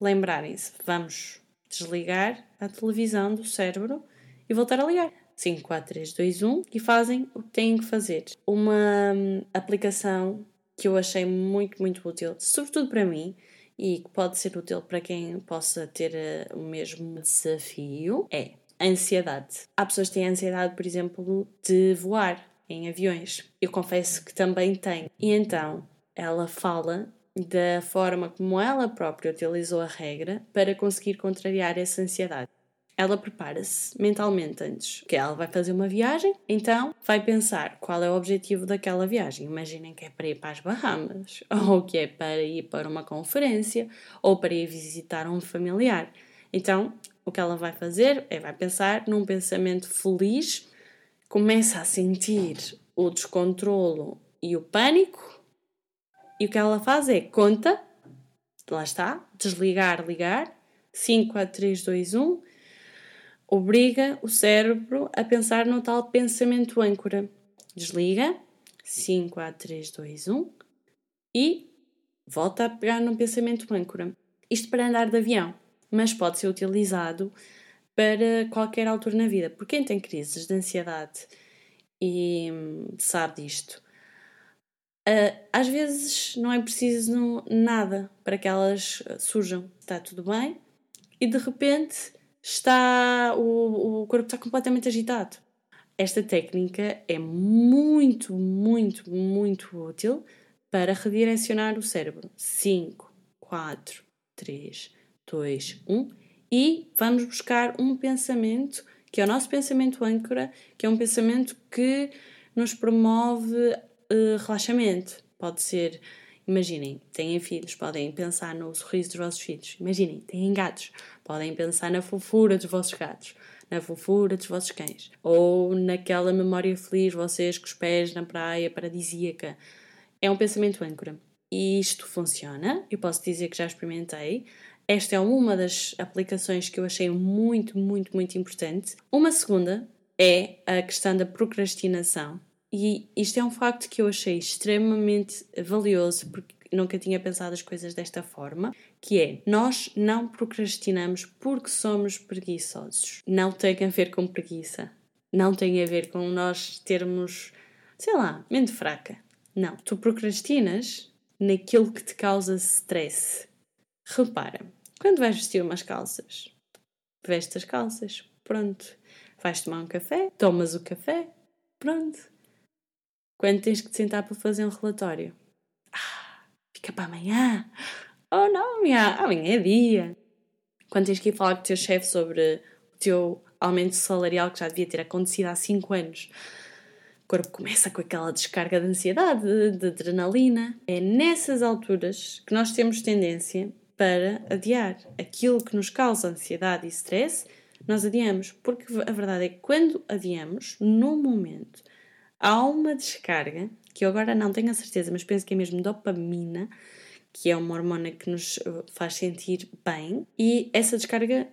lembrarem-se, 0.00 0.72
vamos 0.84 1.40
desligar 1.68 2.44
a 2.58 2.68
televisão 2.68 3.36
do 3.36 3.44
cérebro 3.44 4.02
e 4.48 4.54
voltar 4.54 4.80
a 4.80 4.84
ligar. 4.84 5.12
5, 5.36 5.62
4, 5.62 5.94
3, 5.94 6.12
2, 6.12 6.42
1 6.42 6.62
e 6.74 6.80
fazem 6.80 7.30
o 7.36 7.42
que 7.42 7.50
têm 7.50 7.78
que 7.78 7.84
fazer. 7.84 8.24
Uma 8.44 9.12
hum, 9.14 9.42
aplicação 9.54 10.44
que 10.76 10.88
eu 10.88 10.96
achei 10.96 11.24
muito, 11.24 11.80
muito 11.80 12.06
útil, 12.08 12.34
sobretudo 12.40 12.88
para 12.88 13.04
mim, 13.04 13.36
e 13.78 14.00
que 14.00 14.10
pode 14.10 14.38
ser 14.38 14.56
útil 14.56 14.82
para 14.82 15.00
quem 15.00 15.38
possa 15.40 15.86
ter 15.86 16.12
uh, 16.52 16.58
o 16.58 16.62
mesmo 16.62 17.20
desafio, 17.20 18.26
é 18.30 18.52
ansiedade. 18.80 19.68
Há 19.76 19.86
pessoas 19.86 20.08
que 20.08 20.14
têm 20.14 20.28
ansiedade, 20.28 20.74
por 20.74 20.86
exemplo, 20.86 21.46
de 21.62 21.94
voar 21.94 22.44
em 22.68 22.88
aviões. 22.88 23.50
Eu 23.60 23.70
confesso 23.70 24.24
que 24.24 24.34
também 24.34 24.74
tenho. 24.74 25.10
E 25.18 25.32
então 25.32 25.86
ela 26.14 26.48
fala 26.48 27.12
da 27.36 27.82
forma 27.82 28.30
como 28.30 28.58
ela 28.58 28.88
própria 28.88 29.30
utilizou 29.30 29.80
a 29.80 29.86
regra 29.86 30.42
para 30.52 30.74
conseguir 30.74 31.14
contrariar 31.14 31.78
essa 31.78 32.00
ansiedade. 32.00 32.50
Ela 32.98 33.18
prepara-se 33.18 34.00
mentalmente 34.00 34.64
antes, 34.64 35.04
que 35.06 35.16
ela 35.16 35.34
vai 35.34 35.46
fazer 35.46 35.72
uma 35.72 35.86
viagem, 35.86 36.34
então 36.48 36.94
vai 37.04 37.22
pensar 37.22 37.78
qual 37.78 38.02
é 38.02 38.10
o 38.10 38.16
objetivo 38.16 38.64
daquela 38.64 39.06
viagem. 39.06 39.46
Imaginem 39.46 39.92
que 39.92 40.06
é 40.06 40.10
para 40.10 40.28
ir 40.28 40.36
para 40.36 40.50
as 40.50 40.60
Bahamas, 40.60 41.44
ou 41.68 41.82
que 41.82 41.98
é 41.98 42.06
para 42.06 42.42
ir 42.42 42.62
para 42.64 42.88
uma 42.88 43.04
conferência, 43.04 43.86
ou 44.22 44.38
para 44.38 44.54
ir 44.54 44.66
visitar 44.66 45.28
um 45.28 45.42
familiar. 45.42 46.10
Então, 46.50 46.94
o 47.22 47.30
que 47.30 47.38
ela 47.38 47.56
vai 47.56 47.72
fazer 47.72 48.24
é 48.30 48.40
vai 48.40 48.54
pensar 48.54 49.04
num 49.06 49.26
pensamento 49.26 49.88
feliz, 49.88 50.66
começa 51.28 51.80
a 51.80 51.84
sentir 51.84 52.78
o 52.94 53.10
descontrolo 53.10 54.18
e 54.42 54.56
o 54.56 54.62
pânico, 54.62 55.42
e 56.40 56.46
o 56.46 56.48
que 56.48 56.56
ela 56.56 56.80
faz 56.80 57.10
é 57.10 57.20
conta, 57.20 57.78
lá 58.70 58.82
está, 58.82 59.22
desligar, 59.36 60.06
ligar, 60.06 60.54
5, 60.92 61.32
4, 61.32 61.56
3, 61.60 61.82
2, 61.82 62.14
1, 62.14 62.42
obriga 63.48 64.18
o 64.22 64.28
cérebro 64.28 65.08
a 65.14 65.22
pensar 65.22 65.66
no 65.66 65.80
tal 65.80 66.10
pensamento 66.10 66.80
âncora. 66.80 67.28
Desliga, 67.74 68.36
5, 68.82 69.30
4, 69.30 69.68
3, 69.68 69.90
2, 69.90 70.28
1 70.28 70.50
e 71.34 71.70
volta 72.26 72.64
a 72.64 72.70
pegar 72.70 73.00
no 73.00 73.16
pensamento 73.16 73.72
âncora. 73.72 74.16
Isto 74.50 74.68
para 74.68 74.88
andar 74.88 75.10
de 75.10 75.16
avião, 75.16 75.54
mas 75.90 76.14
pode 76.14 76.38
ser 76.38 76.48
utilizado 76.48 77.32
para 77.94 78.48
qualquer 78.50 78.86
altura 78.86 79.16
na 79.16 79.28
vida. 79.28 79.50
Por 79.50 79.66
quem 79.66 79.84
tem 79.84 80.00
crises 80.00 80.46
de 80.46 80.54
ansiedade 80.54 81.26
e 82.00 82.50
hum, 82.52 82.88
sabe 82.98 83.42
disto, 83.42 83.82
Uh, 85.08 85.30
às 85.52 85.68
vezes 85.68 86.34
não 86.34 86.52
é 86.52 86.60
preciso 86.60 87.40
nada 87.48 88.10
para 88.24 88.36
que 88.36 88.48
elas 88.48 89.04
surjam. 89.20 89.70
Está 89.78 90.00
tudo 90.00 90.24
bem 90.24 90.60
e 91.20 91.28
de 91.28 91.38
repente 91.38 92.12
está 92.48 93.34
o, 93.36 94.02
o 94.02 94.06
corpo 94.06 94.26
está 94.26 94.38
completamente 94.38 94.86
agitado. 94.86 95.36
Esta 95.98 96.22
técnica 96.22 97.02
é 97.08 97.18
muito, 97.18 98.34
muito, 98.34 99.10
muito 99.10 99.76
útil 99.76 100.24
para 100.70 100.92
redirecionar 100.92 101.76
o 101.76 101.82
cérebro. 101.82 102.30
5, 102.36 103.12
4, 103.40 104.04
3, 104.36 104.94
2, 105.26 105.82
1 105.88 106.10
e 106.52 106.92
vamos 106.96 107.24
buscar 107.24 107.74
um 107.80 107.96
pensamento 107.96 108.84
que 109.10 109.20
é 109.20 109.24
o 109.24 109.26
nosso 109.26 109.48
pensamento 109.48 110.04
âncora, 110.04 110.52
que 110.78 110.86
é 110.86 110.88
um 110.88 110.96
pensamento 110.96 111.56
que 111.70 112.10
nos 112.54 112.74
promove 112.74 113.56
uh, 113.56 114.36
relaxamento. 114.46 115.16
Pode 115.38 115.62
ser, 115.62 116.00
imaginem, 116.46 117.00
têm 117.12 117.38
filhos, 117.40 117.74
podem 117.74 118.10
pensar 118.12 118.54
no 118.54 118.74
sorriso 118.74 119.10
dos 119.10 119.18
vossos 119.18 119.40
filhos. 119.40 119.76
Imaginem, 119.80 120.20
têm 120.20 120.52
gatos, 120.52 120.92
podem 121.24 121.54
pensar 121.54 121.90
na 121.90 122.00
fofura 122.00 122.56
dos 122.56 122.66
vossos 122.66 122.94
gatos, 122.94 123.34
na 123.70 123.80
fofura 123.80 124.36
dos 124.36 124.46
vossos 124.46 124.70
cães. 124.70 125.10
Ou 125.22 125.74
naquela 125.74 126.32
memória 126.32 126.76
feliz, 126.76 127.14
vocês 127.14 127.58
com 127.58 127.66
os 127.66 127.74
pés 127.74 128.14
na 128.14 128.22
praia 128.24 128.70
paradisíaca. 128.70 129.56
É 130.20 130.30
um 130.30 130.36
pensamento 130.36 130.84
âncora. 130.84 131.18
E 131.50 131.78
isto 131.78 132.06
funciona, 132.06 132.84
eu 132.90 132.98
posso 132.98 133.22
dizer 133.22 133.48
que 133.48 133.56
já 133.56 133.66
experimentei. 133.66 134.46
Esta 134.88 135.16
é 135.16 135.20
uma 135.20 135.56
das 135.56 135.94
aplicações 135.98 136.68
que 136.68 136.78
eu 136.78 136.84
achei 136.84 137.10
muito, 137.10 137.78
muito, 137.78 138.14
muito 138.14 138.38
importante. 138.38 138.96
Uma 139.10 139.32
segunda 139.32 139.88
é 140.18 140.56
a 140.66 140.80
questão 140.82 141.16
da 141.16 141.26
procrastinação. 141.26 142.40
E 142.72 143.08
isto 143.16 143.38
é 143.38 143.44
um 143.44 143.50
facto 143.50 143.88
que 143.88 144.02
eu 144.02 144.08
achei 144.08 144.38
extremamente 144.38 145.46
valioso, 145.62 146.30
porque 146.30 146.54
nunca 146.72 146.98
tinha 146.98 147.20
pensado 147.20 147.54
as 147.54 147.62
coisas 147.62 147.94
desta 147.94 148.22
forma, 148.22 148.74
que 149.00 149.20
é, 149.20 149.42
nós 149.46 149.90
não 149.96 150.28
procrastinamos 150.28 151.24
porque 151.24 151.68
somos 151.68 152.18
preguiçosos. 152.18 153.22
Não 153.26 153.52
tem 153.52 153.76
a 153.84 153.88
ver 153.88 154.10
com 154.10 154.26
preguiça. 154.26 154.90
Não 155.32 155.54
tem 155.54 155.82
a 155.82 155.86
ver 155.86 156.10
com 156.10 156.28
nós 156.28 156.78
termos, 156.80 157.52
sei 157.98 158.14
lá, 158.14 158.44
mente 158.50 158.72
fraca. 158.72 159.18
Não. 159.54 159.76
Tu 159.76 159.96
procrastinas 159.96 161.12
naquilo 161.38 161.92
que 161.92 162.02
te 162.02 162.14
causa 162.14 162.56
stress. 162.56 163.48
Repara, 164.04 164.60
quando 165.00 165.18
vais 165.18 165.36
vestir 165.36 165.62
umas 165.62 165.82
calças, 165.82 166.52
vestes 167.26 167.56
as 167.58 167.64
calças, 167.64 168.24
pronto. 168.44 168.96
Vais 169.42 169.60
tomar 169.60 169.82
um 169.82 169.86
café, 169.86 170.30
tomas 170.38 170.74
o 170.74 170.80
café, 170.80 171.28
pronto 171.78 172.35
quando 173.36 173.60
tens 173.60 173.80
que 173.80 173.90
te 173.90 173.96
sentar 173.96 174.22
para 174.22 174.34
fazer 174.34 174.64
um 174.64 174.70
relatório. 174.70 175.34
Ah, 175.92 176.44
fica 176.74 176.92
para 176.92 177.04
amanhã. 177.04 177.70
Oh 178.30 178.48
não, 178.48 178.78
amanhã, 178.78 179.16
amanhã 179.18 179.54
é 179.54 179.58
dia. 179.58 180.16
Quando 180.88 181.06
tens 181.06 181.18
que 181.18 181.30
ir 181.30 181.36
falar 181.36 181.56
com 181.56 181.60
o 181.60 181.64
teu 181.64 181.76
chefe 181.76 182.06
sobre 182.06 182.62
o 182.94 182.98
teu 182.98 183.44
aumento 183.60 183.94
salarial 183.94 184.50
que 184.50 184.60
já 184.60 184.68
devia 184.68 184.86
ter 184.86 185.00
acontecido 185.00 185.46
há 185.46 185.54
5 185.54 185.94
anos, 185.94 186.30
o 187.24 187.28
corpo 187.28 187.48
começa 187.50 187.90
com 187.90 188.00
aquela 188.00 188.32
descarga 188.32 188.80
de 188.80 188.86
ansiedade, 188.86 189.72
de 189.72 189.86
adrenalina. 189.88 190.78
É 190.86 191.00
nessas 191.00 191.62
alturas 191.62 192.42
que 192.46 192.54
nós 192.54 192.72
temos 192.72 193.02
tendência 193.02 193.72
para 193.96 194.42
adiar 194.50 194.96
aquilo 195.18 195.62
que 195.62 195.74
nos 195.74 195.90
causa 195.90 196.28
ansiedade 196.28 196.86
e 196.86 196.90
stress, 196.90 197.46
nós 197.86 198.04
adiamos, 198.04 198.52
porque 198.52 198.84
a 199.06 199.12
verdade 199.12 199.44
é 199.46 199.48
que 199.48 199.58
quando 199.58 200.04
adiamos, 200.08 200.76
no 200.80 201.16
momento 201.16 201.82
há 202.38 202.62
uma 202.64 202.94
descarga, 202.94 203.70
que 203.94 204.04
eu 204.04 204.08
agora 204.08 204.34
não 204.34 204.52
tenho 204.52 204.70
a 204.70 204.74
certeza, 204.74 205.10
mas 205.10 205.24
penso 205.24 205.44
que 205.44 205.54
é 205.54 205.56
mesmo 205.56 205.82
dopamina, 205.82 206.68
que 207.32 207.50
é 207.50 207.56
uma 207.56 207.74
hormona 207.74 208.10
que 208.10 208.30
nos 208.30 208.56
uh, 208.58 208.84
faz 208.92 209.14
sentir 209.14 209.68
bem, 209.84 210.26
e 210.38 210.70
essa 210.72 210.96
descarga 210.96 211.48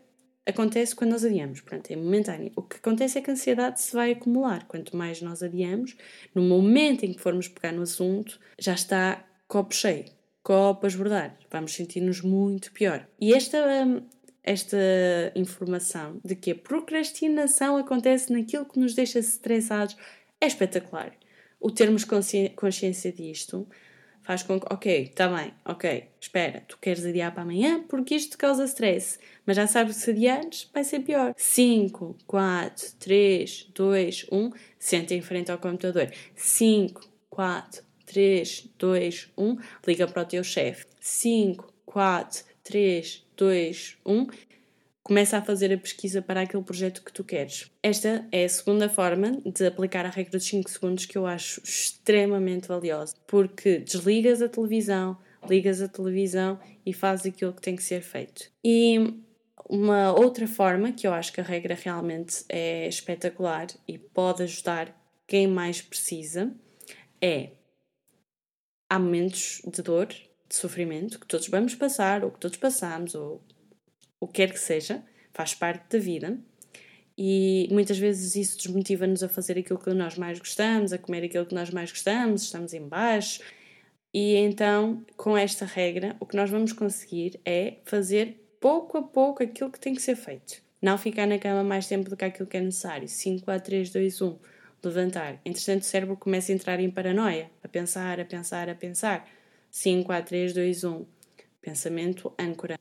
acontece 0.45 0.95
quando 0.95 1.11
nós 1.11 1.23
adiamos, 1.23 1.61
pronto, 1.61 1.89
é 1.91 1.95
momentânea. 1.95 2.51
O 2.55 2.61
que 2.61 2.77
acontece 2.77 3.17
é 3.17 3.21
que 3.21 3.29
a 3.29 3.33
ansiedade 3.33 3.81
se 3.81 3.93
vai 3.93 4.11
acumular. 4.11 4.65
Quanto 4.67 4.95
mais 4.95 5.21
nós 5.21 5.41
adiamos, 5.41 5.95
no 6.35 6.41
momento 6.41 7.05
em 7.05 7.13
que 7.13 7.19
formos 7.19 7.47
pegar 7.47 7.71
no 7.71 7.81
assunto, 7.81 8.39
já 8.59 8.73
está 8.73 9.25
copo 9.47 9.73
cheio, 9.73 10.05
copo 10.41 10.85
a 10.85 10.89
esbordar, 10.89 11.37
vamos 11.49 11.73
sentir-nos 11.73 12.21
muito 12.21 12.71
pior. 12.73 13.07
E 13.19 13.33
esta, 13.33 13.57
hum, 13.85 14.01
esta 14.43 14.77
informação 15.35 16.19
de 16.23 16.35
que 16.35 16.51
a 16.51 16.55
procrastinação 16.55 17.77
acontece 17.77 18.31
naquilo 18.33 18.65
que 18.65 18.79
nos 18.79 18.93
deixa 18.93 19.19
estressados 19.19 19.95
é 20.43 20.47
espetacular. 20.47 21.13
O 21.59 21.71
termos 21.71 22.03
consciência 22.03 23.11
disto 23.11 23.67
faz 24.21 24.43
com 24.43 24.59
que, 24.59 24.67
ok, 24.69 25.03
está 25.03 25.27
bem, 25.29 25.53
ok, 25.65 26.09
espera, 26.19 26.61
tu 26.67 26.77
queres 26.77 27.05
adiar 27.05 27.33
para 27.33 27.43
amanhã 27.43 27.83
porque 27.87 28.15
isto 28.15 28.31
te 28.31 28.37
causa 28.37 28.65
stress, 28.65 29.19
mas 29.45 29.55
já 29.55 29.67
sabes 29.67 29.95
que 29.95 30.01
se 30.01 30.11
adiares 30.11 30.69
vai 30.73 30.83
ser 30.83 30.99
pior. 30.99 31.33
5, 31.37 32.17
4, 32.27 32.93
3, 32.99 33.69
2, 33.73 34.27
1, 34.31 34.51
senta 34.77 35.13
em 35.13 35.21
frente 35.21 35.51
ao 35.51 35.57
computador. 35.57 36.11
5, 36.35 37.01
4, 37.29 37.83
3, 38.05 38.69
2, 38.77 39.31
1, 39.37 39.57
liga 39.87 40.07
para 40.07 40.23
o 40.23 40.25
teu 40.25 40.43
chefe. 40.43 40.85
5, 40.99 41.73
4, 41.85 42.43
3, 42.63 43.25
2, 43.37 43.97
1, 44.05 44.27
começa 45.03 45.37
a 45.37 45.41
fazer 45.41 45.71
a 45.73 45.77
pesquisa 45.77 46.21
para 46.21 46.41
aquele 46.41 46.63
projeto 46.63 47.03
que 47.03 47.11
tu 47.11 47.23
queres. 47.23 47.69
Esta 47.83 48.25
é 48.31 48.45
a 48.45 48.49
segunda 48.49 48.87
forma 48.87 49.37
de 49.45 49.67
aplicar 49.67 50.05
a 50.05 50.09
regra 50.09 50.31
dos 50.31 50.45
5 50.45 50.69
segundos 50.69 51.05
que 51.05 51.17
eu 51.17 51.27
acho 51.27 51.61
extremamente 51.61 52.69
valiosa, 52.69 53.13
porque 53.27 53.79
desligas 53.79 54.41
a 54.41 54.47
televisão, 54.47 55.17
ligas 55.47 55.81
a 55.81 55.89
televisão 55.89 56.57
e 56.85 56.93
fazes 56.93 57.25
aquilo 57.25 57.53
que 57.53 57.61
tem 57.61 57.75
que 57.75 57.83
ser 57.83 58.01
feito. 58.01 58.49
E 58.63 59.21
uma 59.69 60.13
outra 60.13 60.47
forma 60.47 60.93
que 60.93 61.05
eu 61.05 61.13
acho 61.13 61.33
que 61.33 61.41
a 61.41 61.43
regra 61.43 61.75
realmente 61.75 62.45
é 62.47 62.87
espetacular 62.87 63.67
e 63.87 63.97
pode 63.97 64.43
ajudar 64.43 64.97
quem 65.27 65.47
mais 65.47 65.81
precisa 65.81 66.53
é 67.21 67.51
há 68.89 68.99
momentos 68.99 69.61
de 69.65 69.81
dor, 69.81 70.07
de 70.07 70.55
sofrimento 70.55 71.19
que 71.19 71.25
todos 71.25 71.47
vamos 71.47 71.73
passar, 71.75 72.23
ou 72.23 72.31
que 72.31 72.39
todos 72.39 72.57
passamos, 72.57 73.15
ou 73.15 73.41
o 74.23 74.27
que 74.27 74.35
quer 74.35 74.53
que 74.53 74.59
seja, 74.59 75.03
faz 75.33 75.53
parte 75.53 75.83
da 75.89 75.99
vida. 75.99 76.37
E 77.17 77.67
muitas 77.71 77.97
vezes 77.97 78.35
isso 78.35 78.57
desmotiva-nos 78.57 79.21
a 79.21 79.29
fazer 79.29 79.57
aquilo 79.57 79.77
que 79.77 79.93
nós 79.93 80.17
mais 80.17 80.39
gostamos, 80.39 80.93
a 80.93 80.97
comer 80.97 81.25
aquilo 81.25 81.45
que 81.45 81.53
nós 81.53 81.69
mais 81.69 81.91
gostamos, 81.91 82.43
estamos 82.43 82.73
em 82.73 82.87
baixo. 82.87 83.41
E 84.13 84.35
então, 84.35 85.05
com 85.17 85.37
esta 85.37 85.65
regra, 85.65 86.15
o 86.19 86.25
que 86.25 86.37
nós 86.37 86.49
vamos 86.49 86.71
conseguir 86.71 87.39
é 87.45 87.75
fazer 87.83 88.39
pouco 88.61 88.97
a 88.97 89.03
pouco 89.03 89.43
aquilo 89.43 89.69
que 89.69 89.79
tem 89.79 89.93
que 89.93 90.01
ser 90.01 90.15
feito. 90.15 90.61
Não 90.81 90.97
ficar 90.97 91.27
na 91.27 91.37
cama 91.37 91.63
mais 91.63 91.87
tempo 91.87 92.09
do 92.09 92.15
que 92.15 92.25
aquilo 92.25 92.47
que 92.47 92.57
é 92.57 92.61
necessário. 92.61 93.07
5, 93.07 93.43
4, 93.43 93.65
3, 93.65 93.89
2, 93.89 94.21
1. 94.21 94.39
Levantar. 94.83 95.41
Entretanto, 95.45 95.81
o 95.81 95.85
cérebro 95.85 96.17
começa 96.17 96.51
a 96.51 96.55
entrar 96.55 96.79
em 96.79 96.89
paranoia, 96.89 97.49
a 97.63 97.67
pensar, 97.67 98.19
a 98.19 98.25
pensar, 98.25 98.69
a 98.69 98.75
pensar. 98.75 99.27
5, 99.69 100.05
4, 100.05 100.29
3, 100.29 100.53
2, 100.53 100.83
1. 100.83 101.05
Pensamento 101.61 102.33
âncora 102.37 102.77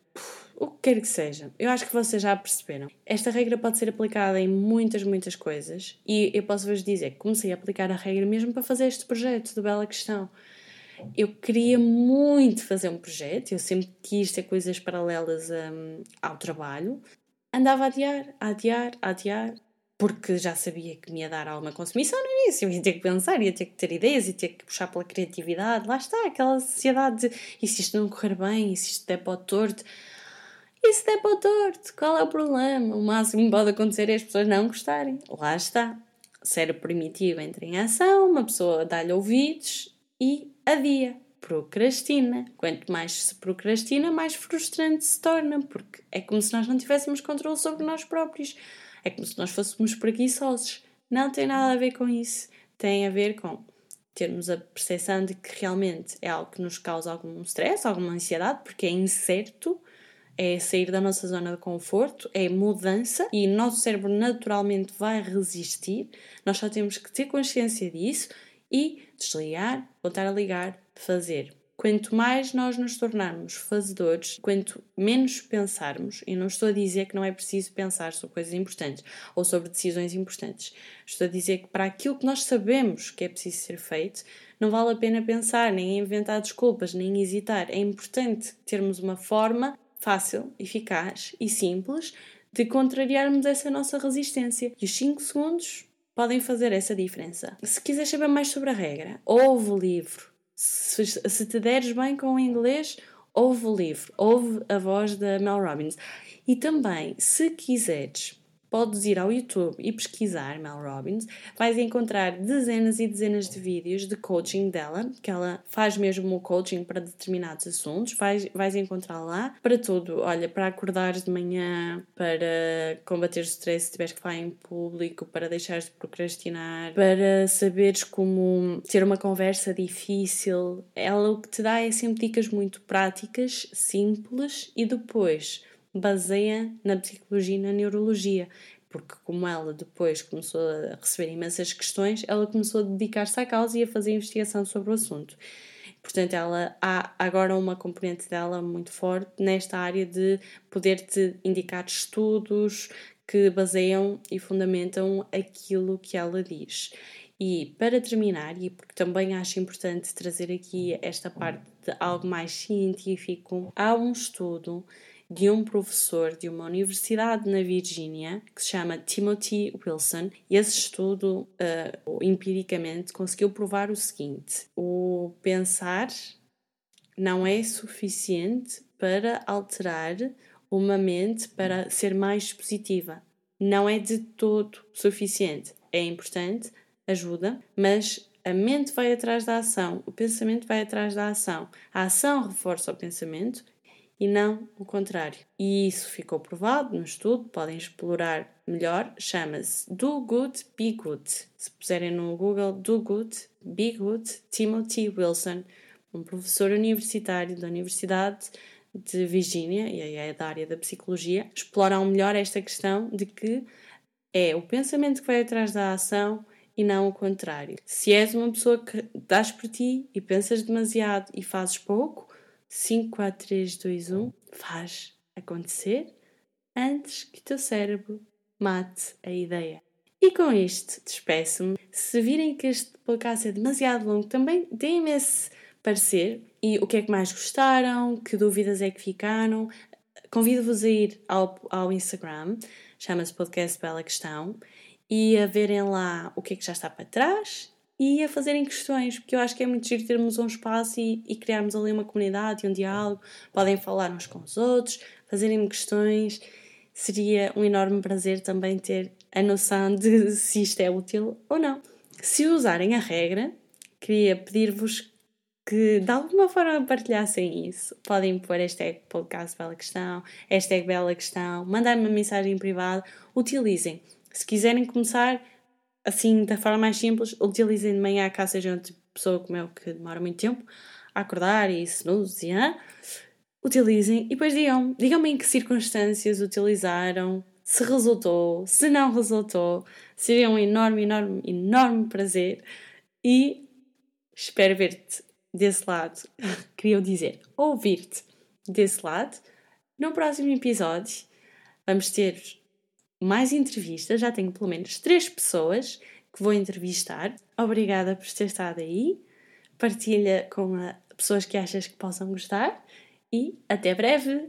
o 0.62 0.70
que 0.70 0.78
quer 0.80 1.00
que 1.00 1.08
seja. 1.08 1.50
Eu 1.58 1.70
acho 1.70 1.84
que 1.84 1.92
vocês 1.92 2.22
já 2.22 2.36
perceberam. 2.36 2.88
Esta 3.04 3.32
regra 3.32 3.58
pode 3.58 3.78
ser 3.78 3.88
aplicada 3.88 4.38
em 4.38 4.46
muitas, 4.46 5.02
muitas 5.02 5.34
coisas 5.34 5.98
e 6.06 6.30
eu 6.32 6.44
posso-vos 6.44 6.84
dizer 6.84 7.10
que 7.10 7.16
comecei 7.16 7.50
a 7.50 7.54
aplicar 7.54 7.90
a 7.90 7.96
regra 7.96 8.24
mesmo 8.24 8.52
para 8.52 8.62
fazer 8.62 8.86
este 8.86 9.04
projeto 9.04 9.52
de 9.52 9.60
Bela 9.60 9.84
Questão. 9.84 10.30
Eu 11.16 11.34
queria 11.34 11.80
muito 11.80 12.64
fazer 12.64 12.88
um 12.88 12.96
projeto, 12.96 13.50
eu 13.50 13.58
sempre 13.58 13.90
quis 14.00 14.30
ter 14.30 14.44
coisas 14.44 14.78
paralelas 14.78 15.50
um, 15.50 16.04
ao 16.22 16.36
trabalho. 16.36 17.02
Andava 17.52 17.82
a 17.82 17.86
adiar, 17.88 18.32
a 18.38 18.48
adiar, 18.50 18.92
a 19.02 19.10
adiar, 19.10 19.54
porque 19.98 20.38
já 20.38 20.54
sabia 20.54 20.94
que 20.94 21.10
me 21.10 21.22
ia 21.22 21.28
dar 21.28 21.48
alguma 21.48 21.72
consumição 21.72 22.16
no 22.22 22.44
início, 22.44 22.66
eu 22.66 22.70
ia 22.70 22.80
ter 22.80 22.92
que 22.92 23.00
pensar, 23.00 23.42
ia 23.42 23.52
ter 23.52 23.66
que 23.66 23.74
ter 23.74 23.90
ideias, 23.90 24.28
ia 24.28 24.34
ter 24.34 24.48
que 24.50 24.64
puxar 24.64 24.86
pela 24.86 25.02
criatividade. 25.02 25.88
Lá 25.88 25.96
está, 25.96 26.24
aquela 26.24 26.60
sociedade 26.60 27.28
de 27.28 27.36
e 27.60 27.66
se 27.66 27.80
isto 27.80 27.98
não 27.98 28.08
correr 28.08 28.36
bem, 28.36 28.72
e 28.72 28.76
se 28.76 28.92
isto 28.92 29.08
der 29.08 29.18
para 29.18 29.32
o 29.32 29.36
torto 29.36 29.82
se 30.92 31.06
der 31.06 31.18
para 31.22 31.32
o 31.32 31.36
torto, 31.36 31.94
qual 31.96 32.18
é 32.18 32.22
o 32.22 32.28
problema? 32.28 32.96
O 32.96 33.02
máximo 33.02 33.44
que 33.44 33.50
pode 33.50 33.70
acontecer 33.70 34.10
é 34.10 34.14
as 34.14 34.22
pessoas 34.22 34.48
não 34.48 34.66
gostarem. 34.66 35.18
Lá 35.28 35.54
está. 35.54 35.96
O 36.42 36.46
cérebro 36.46 36.82
primitivo 36.82 37.40
entra 37.40 37.64
em 37.64 37.78
ação, 37.78 38.28
uma 38.30 38.44
pessoa 38.44 38.84
dá-lhe 38.84 39.12
ouvidos 39.12 39.96
e 40.20 40.50
adia. 40.66 41.16
Procrastina. 41.40 42.44
Quanto 42.56 42.90
mais 42.90 43.12
se 43.12 43.34
procrastina, 43.34 44.10
mais 44.12 44.34
frustrante 44.34 45.04
se 45.04 45.20
torna, 45.20 45.60
porque 45.60 46.02
é 46.10 46.20
como 46.20 46.40
se 46.40 46.52
nós 46.52 46.66
não 46.66 46.76
tivéssemos 46.76 47.20
controle 47.20 47.56
sobre 47.56 47.84
nós 47.84 48.04
próprios. 48.04 48.56
É 49.04 49.10
como 49.10 49.26
se 49.26 49.36
nós 49.38 49.50
fôssemos 49.50 49.94
preguiçosos. 49.94 50.84
Não 51.10 51.30
tem 51.30 51.46
nada 51.46 51.72
a 51.72 51.76
ver 51.76 51.92
com 51.92 52.08
isso. 52.08 52.48
Tem 52.78 53.06
a 53.06 53.10
ver 53.10 53.34
com 53.34 53.64
termos 54.14 54.50
a 54.50 54.56
percepção 54.56 55.24
de 55.24 55.34
que 55.34 55.60
realmente 55.60 56.16
é 56.20 56.28
algo 56.28 56.50
que 56.50 56.62
nos 56.62 56.78
causa 56.78 57.10
algum 57.10 57.42
stress, 57.42 57.86
alguma 57.86 58.12
ansiedade, 58.12 58.60
porque 58.64 58.86
é 58.86 58.90
incerto 58.90 59.80
é 60.36 60.58
sair 60.58 60.90
da 60.90 61.00
nossa 61.00 61.26
zona 61.28 61.52
de 61.52 61.58
conforto, 61.58 62.30
é 62.32 62.48
mudança 62.48 63.28
e 63.32 63.46
o 63.46 63.50
nosso 63.50 63.80
cérebro 63.80 64.08
naturalmente 64.08 64.92
vai 64.98 65.20
resistir. 65.22 66.08
Nós 66.44 66.58
só 66.58 66.68
temos 66.68 66.98
que 66.98 67.12
ter 67.12 67.26
consciência 67.26 67.90
disso 67.90 68.28
e 68.70 69.02
desligar, 69.18 69.88
voltar 70.02 70.26
a 70.26 70.32
ligar, 70.32 70.78
fazer. 70.94 71.54
Quanto 71.76 72.14
mais 72.14 72.54
nós 72.54 72.78
nos 72.78 72.96
tornarmos 72.96 73.54
fazedores, 73.54 74.38
quanto 74.40 74.84
menos 74.96 75.40
pensarmos, 75.40 76.22
e 76.26 76.36
não 76.36 76.46
estou 76.46 76.68
a 76.68 76.72
dizer 76.72 77.06
que 77.06 77.14
não 77.16 77.24
é 77.24 77.32
preciso 77.32 77.72
pensar 77.72 78.12
sobre 78.12 78.34
coisas 78.34 78.52
importantes 78.52 79.02
ou 79.34 79.44
sobre 79.44 79.68
decisões 79.68 80.14
importantes, 80.14 80.74
estou 81.04 81.26
a 81.26 81.30
dizer 81.30 81.58
que 81.58 81.66
para 81.66 81.86
aquilo 81.86 82.16
que 82.16 82.24
nós 82.24 82.44
sabemos 82.44 83.10
que 83.10 83.24
é 83.24 83.28
preciso 83.28 83.56
ser 83.56 83.78
feito, 83.78 84.22
não 84.60 84.70
vale 84.70 84.92
a 84.92 84.96
pena 84.96 85.22
pensar, 85.22 85.72
nem 85.72 85.98
inventar 85.98 86.40
desculpas, 86.40 86.94
nem 86.94 87.20
hesitar. 87.20 87.68
É 87.68 87.78
importante 87.78 88.54
termos 88.64 89.00
uma 89.00 89.16
forma 89.16 89.76
fácil, 90.02 90.52
eficaz 90.58 91.34
e 91.40 91.48
simples 91.48 92.12
de 92.52 92.66
contrariarmos 92.66 93.46
essa 93.46 93.70
nossa 93.70 93.98
resistência. 93.98 94.72
E 94.80 94.84
os 94.84 94.94
5 94.96 95.22
segundos 95.22 95.84
podem 96.12 96.40
fazer 96.40 96.72
essa 96.72 96.94
diferença. 96.94 97.56
Se 97.62 97.80
quiseres 97.80 98.08
saber 98.08 98.26
mais 98.26 98.48
sobre 98.48 98.70
a 98.70 98.74
regra, 98.74 99.20
ouve 99.24 99.70
o 99.70 99.78
livro. 99.78 100.26
Se, 100.56 101.06
se 101.06 101.46
te 101.46 101.60
deres 101.60 101.92
bem 101.92 102.16
com 102.16 102.34
o 102.34 102.38
inglês, 102.38 102.96
ouve 103.32 103.64
o 103.64 103.74
livro, 103.74 104.12
ouve 104.18 104.60
a 104.68 104.76
voz 104.76 105.16
da 105.16 105.38
Mel 105.38 105.62
Robbins. 105.62 105.96
E 106.46 106.56
também, 106.56 107.14
se 107.16 107.50
quiseres 107.50 108.41
podes 108.72 109.04
ir 109.04 109.18
ao 109.18 109.30
YouTube 109.30 109.76
e 109.78 109.92
pesquisar 109.92 110.58
Mel 110.58 110.82
Robbins, 110.82 111.26
vais 111.58 111.76
encontrar 111.76 112.38
dezenas 112.38 112.98
e 112.98 113.06
dezenas 113.06 113.50
de 113.50 113.60
vídeos 113.60 114.08
de 114.08 114.16
coaching 114.16 114.70
dela, 114.70 115.10
que 115.20 115.30
ela 115.30 115.62
faz 115.68 115.98
mesmo 115.98 116.34
o 116.34 116.40
coaching 116.40 116.82
para 116.82 116.98
determinados 116.98 117.66
assuntos, 117.66 118.14
vais, 118.14 118.48
vais 118.54 118.74
encontrar 118.74 119.20
lá 119.20 119.54
para 119.62 119.76
tudo, 119.76 120.20
olha, 120.20 120.48
para 120.48 120.68
acordares 120.68 121.22
de 121.22 121.30
manhã, 121.30 122.02
para 122.14 122.98
combater 123.04 123.40
o 123.40 123.42
stress 123.42 123.84
se 123.84 123.92
tiveres 123.92 124.12
que 124.14 124.20
falar 124.22 124.36
em 124.36 124.48
público, 124.48 125.26
para 125.26 125.50
deixares 125.50 125.84
de 125.84 125.90
procrastinar, 125.90 126.94
para 126.94 127.46
saberes 127.48 128.02
como 128.02 128.80
ter 128.88 129.04
uma 129.04 129.18
conversa 129.18 129.74
difícil. 129.74 130.82
Ela 130.96 131.30
o 131.30 131.42
que 131.42 131.50
te 131.50 131.62
dá 131.62 131.80
é 131.80 131.90
sempre 131.90 132.26
dicas 132.26 132.48
muito 132.48 132.80
práticas, 132.80 133.66
simples 133.74 134.72
e 134.74 134.86
depois 134.86 135.62
baseia 135.94 136.72
na 136.84 136.96
psicologia 136.96 137.56
e 137.56 137.58
na 137.58 137.72
neurologia, 137.72 138.48
porque 138.88 139.14
como 139.24 139.46
ela 139.46 139.72
depois 139.72 140.22
começou 140.22 140.60
a 140.60 140.96
receber 141.00 141.32
imensas 141.32 141.72
questões, 141.72 142.24
ela 142.28 142.46
começou 142.46 142.82
a 142.82 142.84
dedicar-se 142.84 143.40
à 143.40 143.46
causa 143.46 143.78
e 143.78 143.82
a 143.82 143.86
fazer 143.86 144.12
investigação 144.12 144.64
sobre 144.64 144.90
o 144.90 144.94
assunto. 144.94 145.36
Portanto, 146.02 146.34
ela 146.34 146.76
há 146.82 147.14
agora 147.18 147.56
uma 147.56 147.76
componente 147.76 148.28
dela 148.28 148.60
muito 148.60 148.90
forte 148.90 149.30
nesta 149.38 149.78
área 149.78 150.04
de 150.04 150.40
poder-te 150.68 151.36
indicar 151.44 151.84
estudos 151.86 152.90
que 153.26 153.48
baseiam 153.50 154.20
e 154.30 154.38
fundamentam 154.38 155.26
aquilo 155.32 155.98
que 155.98 156.16
ela 156.16 156.42
diz. 156.42 156.92
E 157.38 157.74
para 157.78 158.00
terminar, 158.00 158.60
e 158.60 158.68
porque 158.68 158.94
também 158.94 159.34
acho 159.34 159.58
importante 159.58 160.14
trazer 160.14 160.52
aqui 160.52 160.98
esta 161.00 161.30
parte 161.30 161.64
de 161.84 161.94
algo 161.98 162.26
mais 162.26 162.52
científico, 162.52 163.72
há 163.74 163.94
um 163.94 164.12
estudo 164.12 164.84
de 165.32 165.50
um 165.50 165.64
professor 165.64 166.36
de 166.36 166.48
uma 166.48 166.66
universidade 166.66 167.48
na 167.48 167.62
Virgínia 167.62 168.42
que 168.54 168.62
se 168.62 168.70
chama 168.70 168.98
Timothy 168.98 169.72
Wilson 169.86 170.30
e 170.48 170.56
esse 170.56 170.78
estudo 170.78 171.48
uh, 172.06 172.18
empiricamente 172.22 173.12
conseguiu 173.12 173.50
provar 173.50 173.90
o 173.90 173.96
seguinte: 173.96 174.66
o 174.76 175.32
pensar 175.40 176.08
não 177.16 177.46
é 177.46 177.62
suficiente 177.62 178.82
para 178.98 179.42
alterar 179.46 180.16
uma 180.70 180.96
mente 180.96 181.48
para 181.48 181.90
ser 181.90 182.14
mais 182.14 182.52
positiva. 182.52 183.22
Não 183.58 183.88
é 183.88 183.98
de 183.98 184.18
todo 184.18 184.78
suficiente. 184.92 185.74
É 185.92 186.02
importante, 186.02 186.72
ajuda, 187.06 187.60
mas 187.76 188.28
a 188.44 188.52
mente 188.52 188.92
vai 188.92 189.12
atrás 189.12 189.44
da 189.44 189.58
ação, 189.58 190.02
o 190.04 190.10
pensamento 190.10 190.66
vai 190.66 190.82
atrás 190.82 191.14
da 191.14 191.28
ação. 191.28 191.68
A 191.92 192.04
ação 192.04 192.48
reforça 192.48 192.90
o 192.90 192.96
pensamento 192.96 193.64
e 194.22 194.28
não 194.28 194.68
o 194.78 194.84
contrário. 194.84 195.40
E 195.58 195.88
isso 195.88 196.08
ficou 196.08 196.38
provado 196.38 196.96
no 196.96 197.02
estudo, 197.02 197.48
podem 197.48 197.76
explorar 197.76 198.48
melhor, 198.64 199.12
chama-se 199.18 199.92
Do 199.92 200.20
Good, 200.20 200.64
Be 200.78 200.92
Good. 200.92 201.28
Se 201.56 201.68
puserem 201.72 202.12
no 202.12 202.36
Google 202.36 202.72
Do 202.72 203.00
Good, 203.00 203.36
Be 203.60 203.90
Good, 203.90 204.30
Timothy 204.48 205.08
Wilson, 205.08 205.64
um 206.14 206.22
professor 206.22 206.70
universitário 206.70 207.58
da 207.58 207.66
Universidade 207.66 208.52
de 208.94 209.26
Virgínia, 209.26 209.88
e 209.88 210.00
é 210.16 210.32
da 210.32 210.46
área 210.46 210.68
da 210.68 210.76
psicologia, 210.76 211.50
exploram 211.52 212.04
melhor 212.04 212.36
esta 212.36 212.62
questão 212.62 213.10
de 213.10 213.26
que 213.26 213.66
é 214.32 214.54
o 214.54 214.62
pensamento 214.62 215.20
que 215.20 215.26
vai 215.26 215.40
atrás 215.40 215.72
da 215.72 215.94
ação 215.94 216.46
e 216.76 216.84
não 216.84 217.08
o 217.08 217.12
contrário. 217.12 217.74
Se 217.84 218.12
és 218.12 218.36
uma 218.36 218.52
pessoa 218.52 218.78
que 218.78 219.04
dás 219.26 219.50
por 219.50 219.68
ti 219.68 220.08
e 220.14 220.20
pensas 220.20 220.62
demasiado 220.62 221.28
e 221.34 221.42
fazes 221.42 221.76
pouco, 221.76 222.31
5, 222.74 223.10
4, 223.10 223.48
3, 223.48 223.76
2, 223.76 224.10
1, 224.12 224.32
faz 224.50 225.12
acontecer 225.36 226.06
antes 226.74 227.24
que 227.24 227.38
o 227.40 227.42
teu 227.42 227.58
cérebro 227.58 228.26
mate 228.58 229.14
a 229.22 229.30
ideia. 229.30 229.82
E 230.18 230.30
com 230.30 230.50
isto, 230.50 231.02
despeço-me. 231.04 231.76
Se 231.90 232.22
virem 232.22 232.56
que 232.56 232.68
este 232.68 232.96
podcast 233.04 233.46
é 233.46 233.52
demasiado 233.52 234.06
longo, 234.06 234.26
também 234.26 234.66
deem-me 234.72 235.10
esse 235.10 235.50
parecer 235.82 236.42
e 236.62 236.78
o 236.78 236.86
que 236.86 236.96
é 236.96 237.02
que 237.02 237.10
mais 237.10 237.30
gostaram, 237.30 238.16
que 238.16 238.38
dúvidas 238.38 238.80
é 238.80 238.90
que 238.90 239.02
ficaram. 239.02 239.68
Convido-vos 240.30 240.82
a 240.82 240.88
ir 240.88 241.20
ao, 241.28 241.60
ao 241.68 241.92
Instagram, 241.92 242.56
chama-se 242.98 243.34
Podcast 243.34 243.78
Bela 243.78 244.02
Questão, 244.02 244.58
e 245.10 245.36
a 245.36 245.44
verem 245.44 245.82
lá 245.82 246.32
o 246.34 246.40
que 246.40 246.54
é 246.54 246.56
que 246.56 246.64
já 246.64 246.72
está 246.72 246.88
para 246.88 247.04
trás 247.04 247.70
e 248.02 248.24
a 248.24 248.28
fazerem 248.28 248.64
questões, 248.64 249.20
porque 249.20 249.36
eu 249.36 249.38
acho 249.38 249.54
que 249.54 249.62
é 249.62 249.66
muito 249.66 249.86
giro 249.86 250.04
termos 250.04 250.36
um 250.36 250.46
espaço 250.48 250.98
e, 250.98 251.22
e 251.24 251.36
criarmos 251.36 251.76
ali 251.76 251.92
uma 251.92 252.04
comunidade 252.04 252.66
e 252.66 252.68
um 252.68 252.72
diálogo. 252.72 253.22
Podem 253.52 253.76
falar 253.76 254.10
uns 254.10 254.26
com 254.26 254.40
os 254.40 254.56
outros, 254.56 254.98
fazerem-me 255.28 255.68
questões. 255.68 256.40
Seria 256.92 257.52
um 257.54 257.64
enorme 257.64 258.02
prazer 258.02 258.40
também 258.40 258.76
ter 258.76 259.12
a 259.32 259.40
noção 259.40 259.94
de 259.94 260.32
se 260.34 260.62
isto 260.62 260.80
é 260.80 260.90
útil 260.90 261.38
ou 261.48 261.60
não. 261.60 261.80
Se 262.20 262.46
usarem 262.46 262.96
a 262.96 262.98
regra, 262.98 263.52
queria 264.00 264.34
pedir-vos 264.34 265.12
que 265.64 266.00
de 266.00 266.10
alguma 266.10 266.48
forma 266.48 266.84
partilhassem 266.84 267.68
isso. 267.68 267.94
Podem 268.02 268.36
pôr 268.40 268.56
hashtag 268.56 268.98
podcast 269.08 269.56
Bela 269.56 269.76
Questão, 269.76 270.24
hashtag 270.50 270.88
Bela 270.88 271.14
Questão, 271.14 271.64
mandar-me 271.64 272.02
uma 272.02 272.10
mensagem 272.10 272.52
em 272.52 272.58
privado, 272.58 273.04
utilizem. 273.34 274.02
Se 274.32 274.44
quiserem 274.44 274.84
começar 274.84 275.40
assim 276.04 276.44
da 276.44 276.56
forma 276.56 276.78
mais 276.78 276.96
simples, 276.96 277.34
utilizem 277.40 277.94
de 277.94 278.00
manhã 278.00 278.28
caso 278.30 278.52
sejam 278.52 278.78
tipo 278.78 278.98
pessoa 279.14 279.38
como 279.38 279.56
eu 279.56 279.68
que 279.68 279.92
demora 279.92 280.20
muito 280.20 280.38
tempo 280.38 280.64
a 281.14 281.20
acordar 281.20 281.70
e 281.70 281.82
snooze 281.82 282.46
e 282.46 282.52
ah, 282.52 282.78
utilizem 283.64 284.24
e 284.24 284.28
depois 284.30 284.54
digam, 284.54 284.94
digam-me 284.98 285.30
em 285.30 285.36
que 285.38 285.46
circunstâncias 285.46 286.40
utilizaram, 286.40 287.44
se 287.62 287.84
resultou, 287.84 288.66
se 288.66 288.88
não 288.88 289.12
resultou, 289.12 289.84
seria 290.16 290.50
um 290.50 290.58
enorme, 290.58 291.02
enorme, 291.02 291.42
enorme 291.44 292.08
prazer 292.08 292.64
e 293.24 293.68
espero 294.34 294.76
ver-te 294.76 295.22
desse 295.54 295.84
lado, 295.86 296.22
queria 296.76 297.00
dizer, 297.00 297.40
ouvir-te 297.56 298.24
desse 298.66 299.04
lado. 299.04 299.38
No 299.98 300.12
próximo 300.12 300.52
episódio 300.52 301.24
vamos 301.86 302.10
ter 302.10 302.61
mais 303.22 303.52
entrevistas, 303.52 304.20
já 304.20 304.32
tenho 304.32 304.52
pelo 304.52 304.68
menos 304.68 304.98
três 304.98 305.28
pessoas 305.28 306.00
que 306.32 306.42
vou 306.42 306.52
entrevistar. 306.52 307.34
Obrigada 307.56 308.16
por 308.16 308.26
ter 308.26 308.46
estado 308.46 308.80
aí. 308.80 309.20
Partilha 309.78 310.48
com 310.52 310.76
pessoas 311.16 311.44
que 311.44 311.56
achas 311.56 311.86
que 311.86 311.96
possam 311.96 312.28
gostar 312.28 312.84
e 313.32 313.58
até 313.68 313.94
breve! 313.94 314.48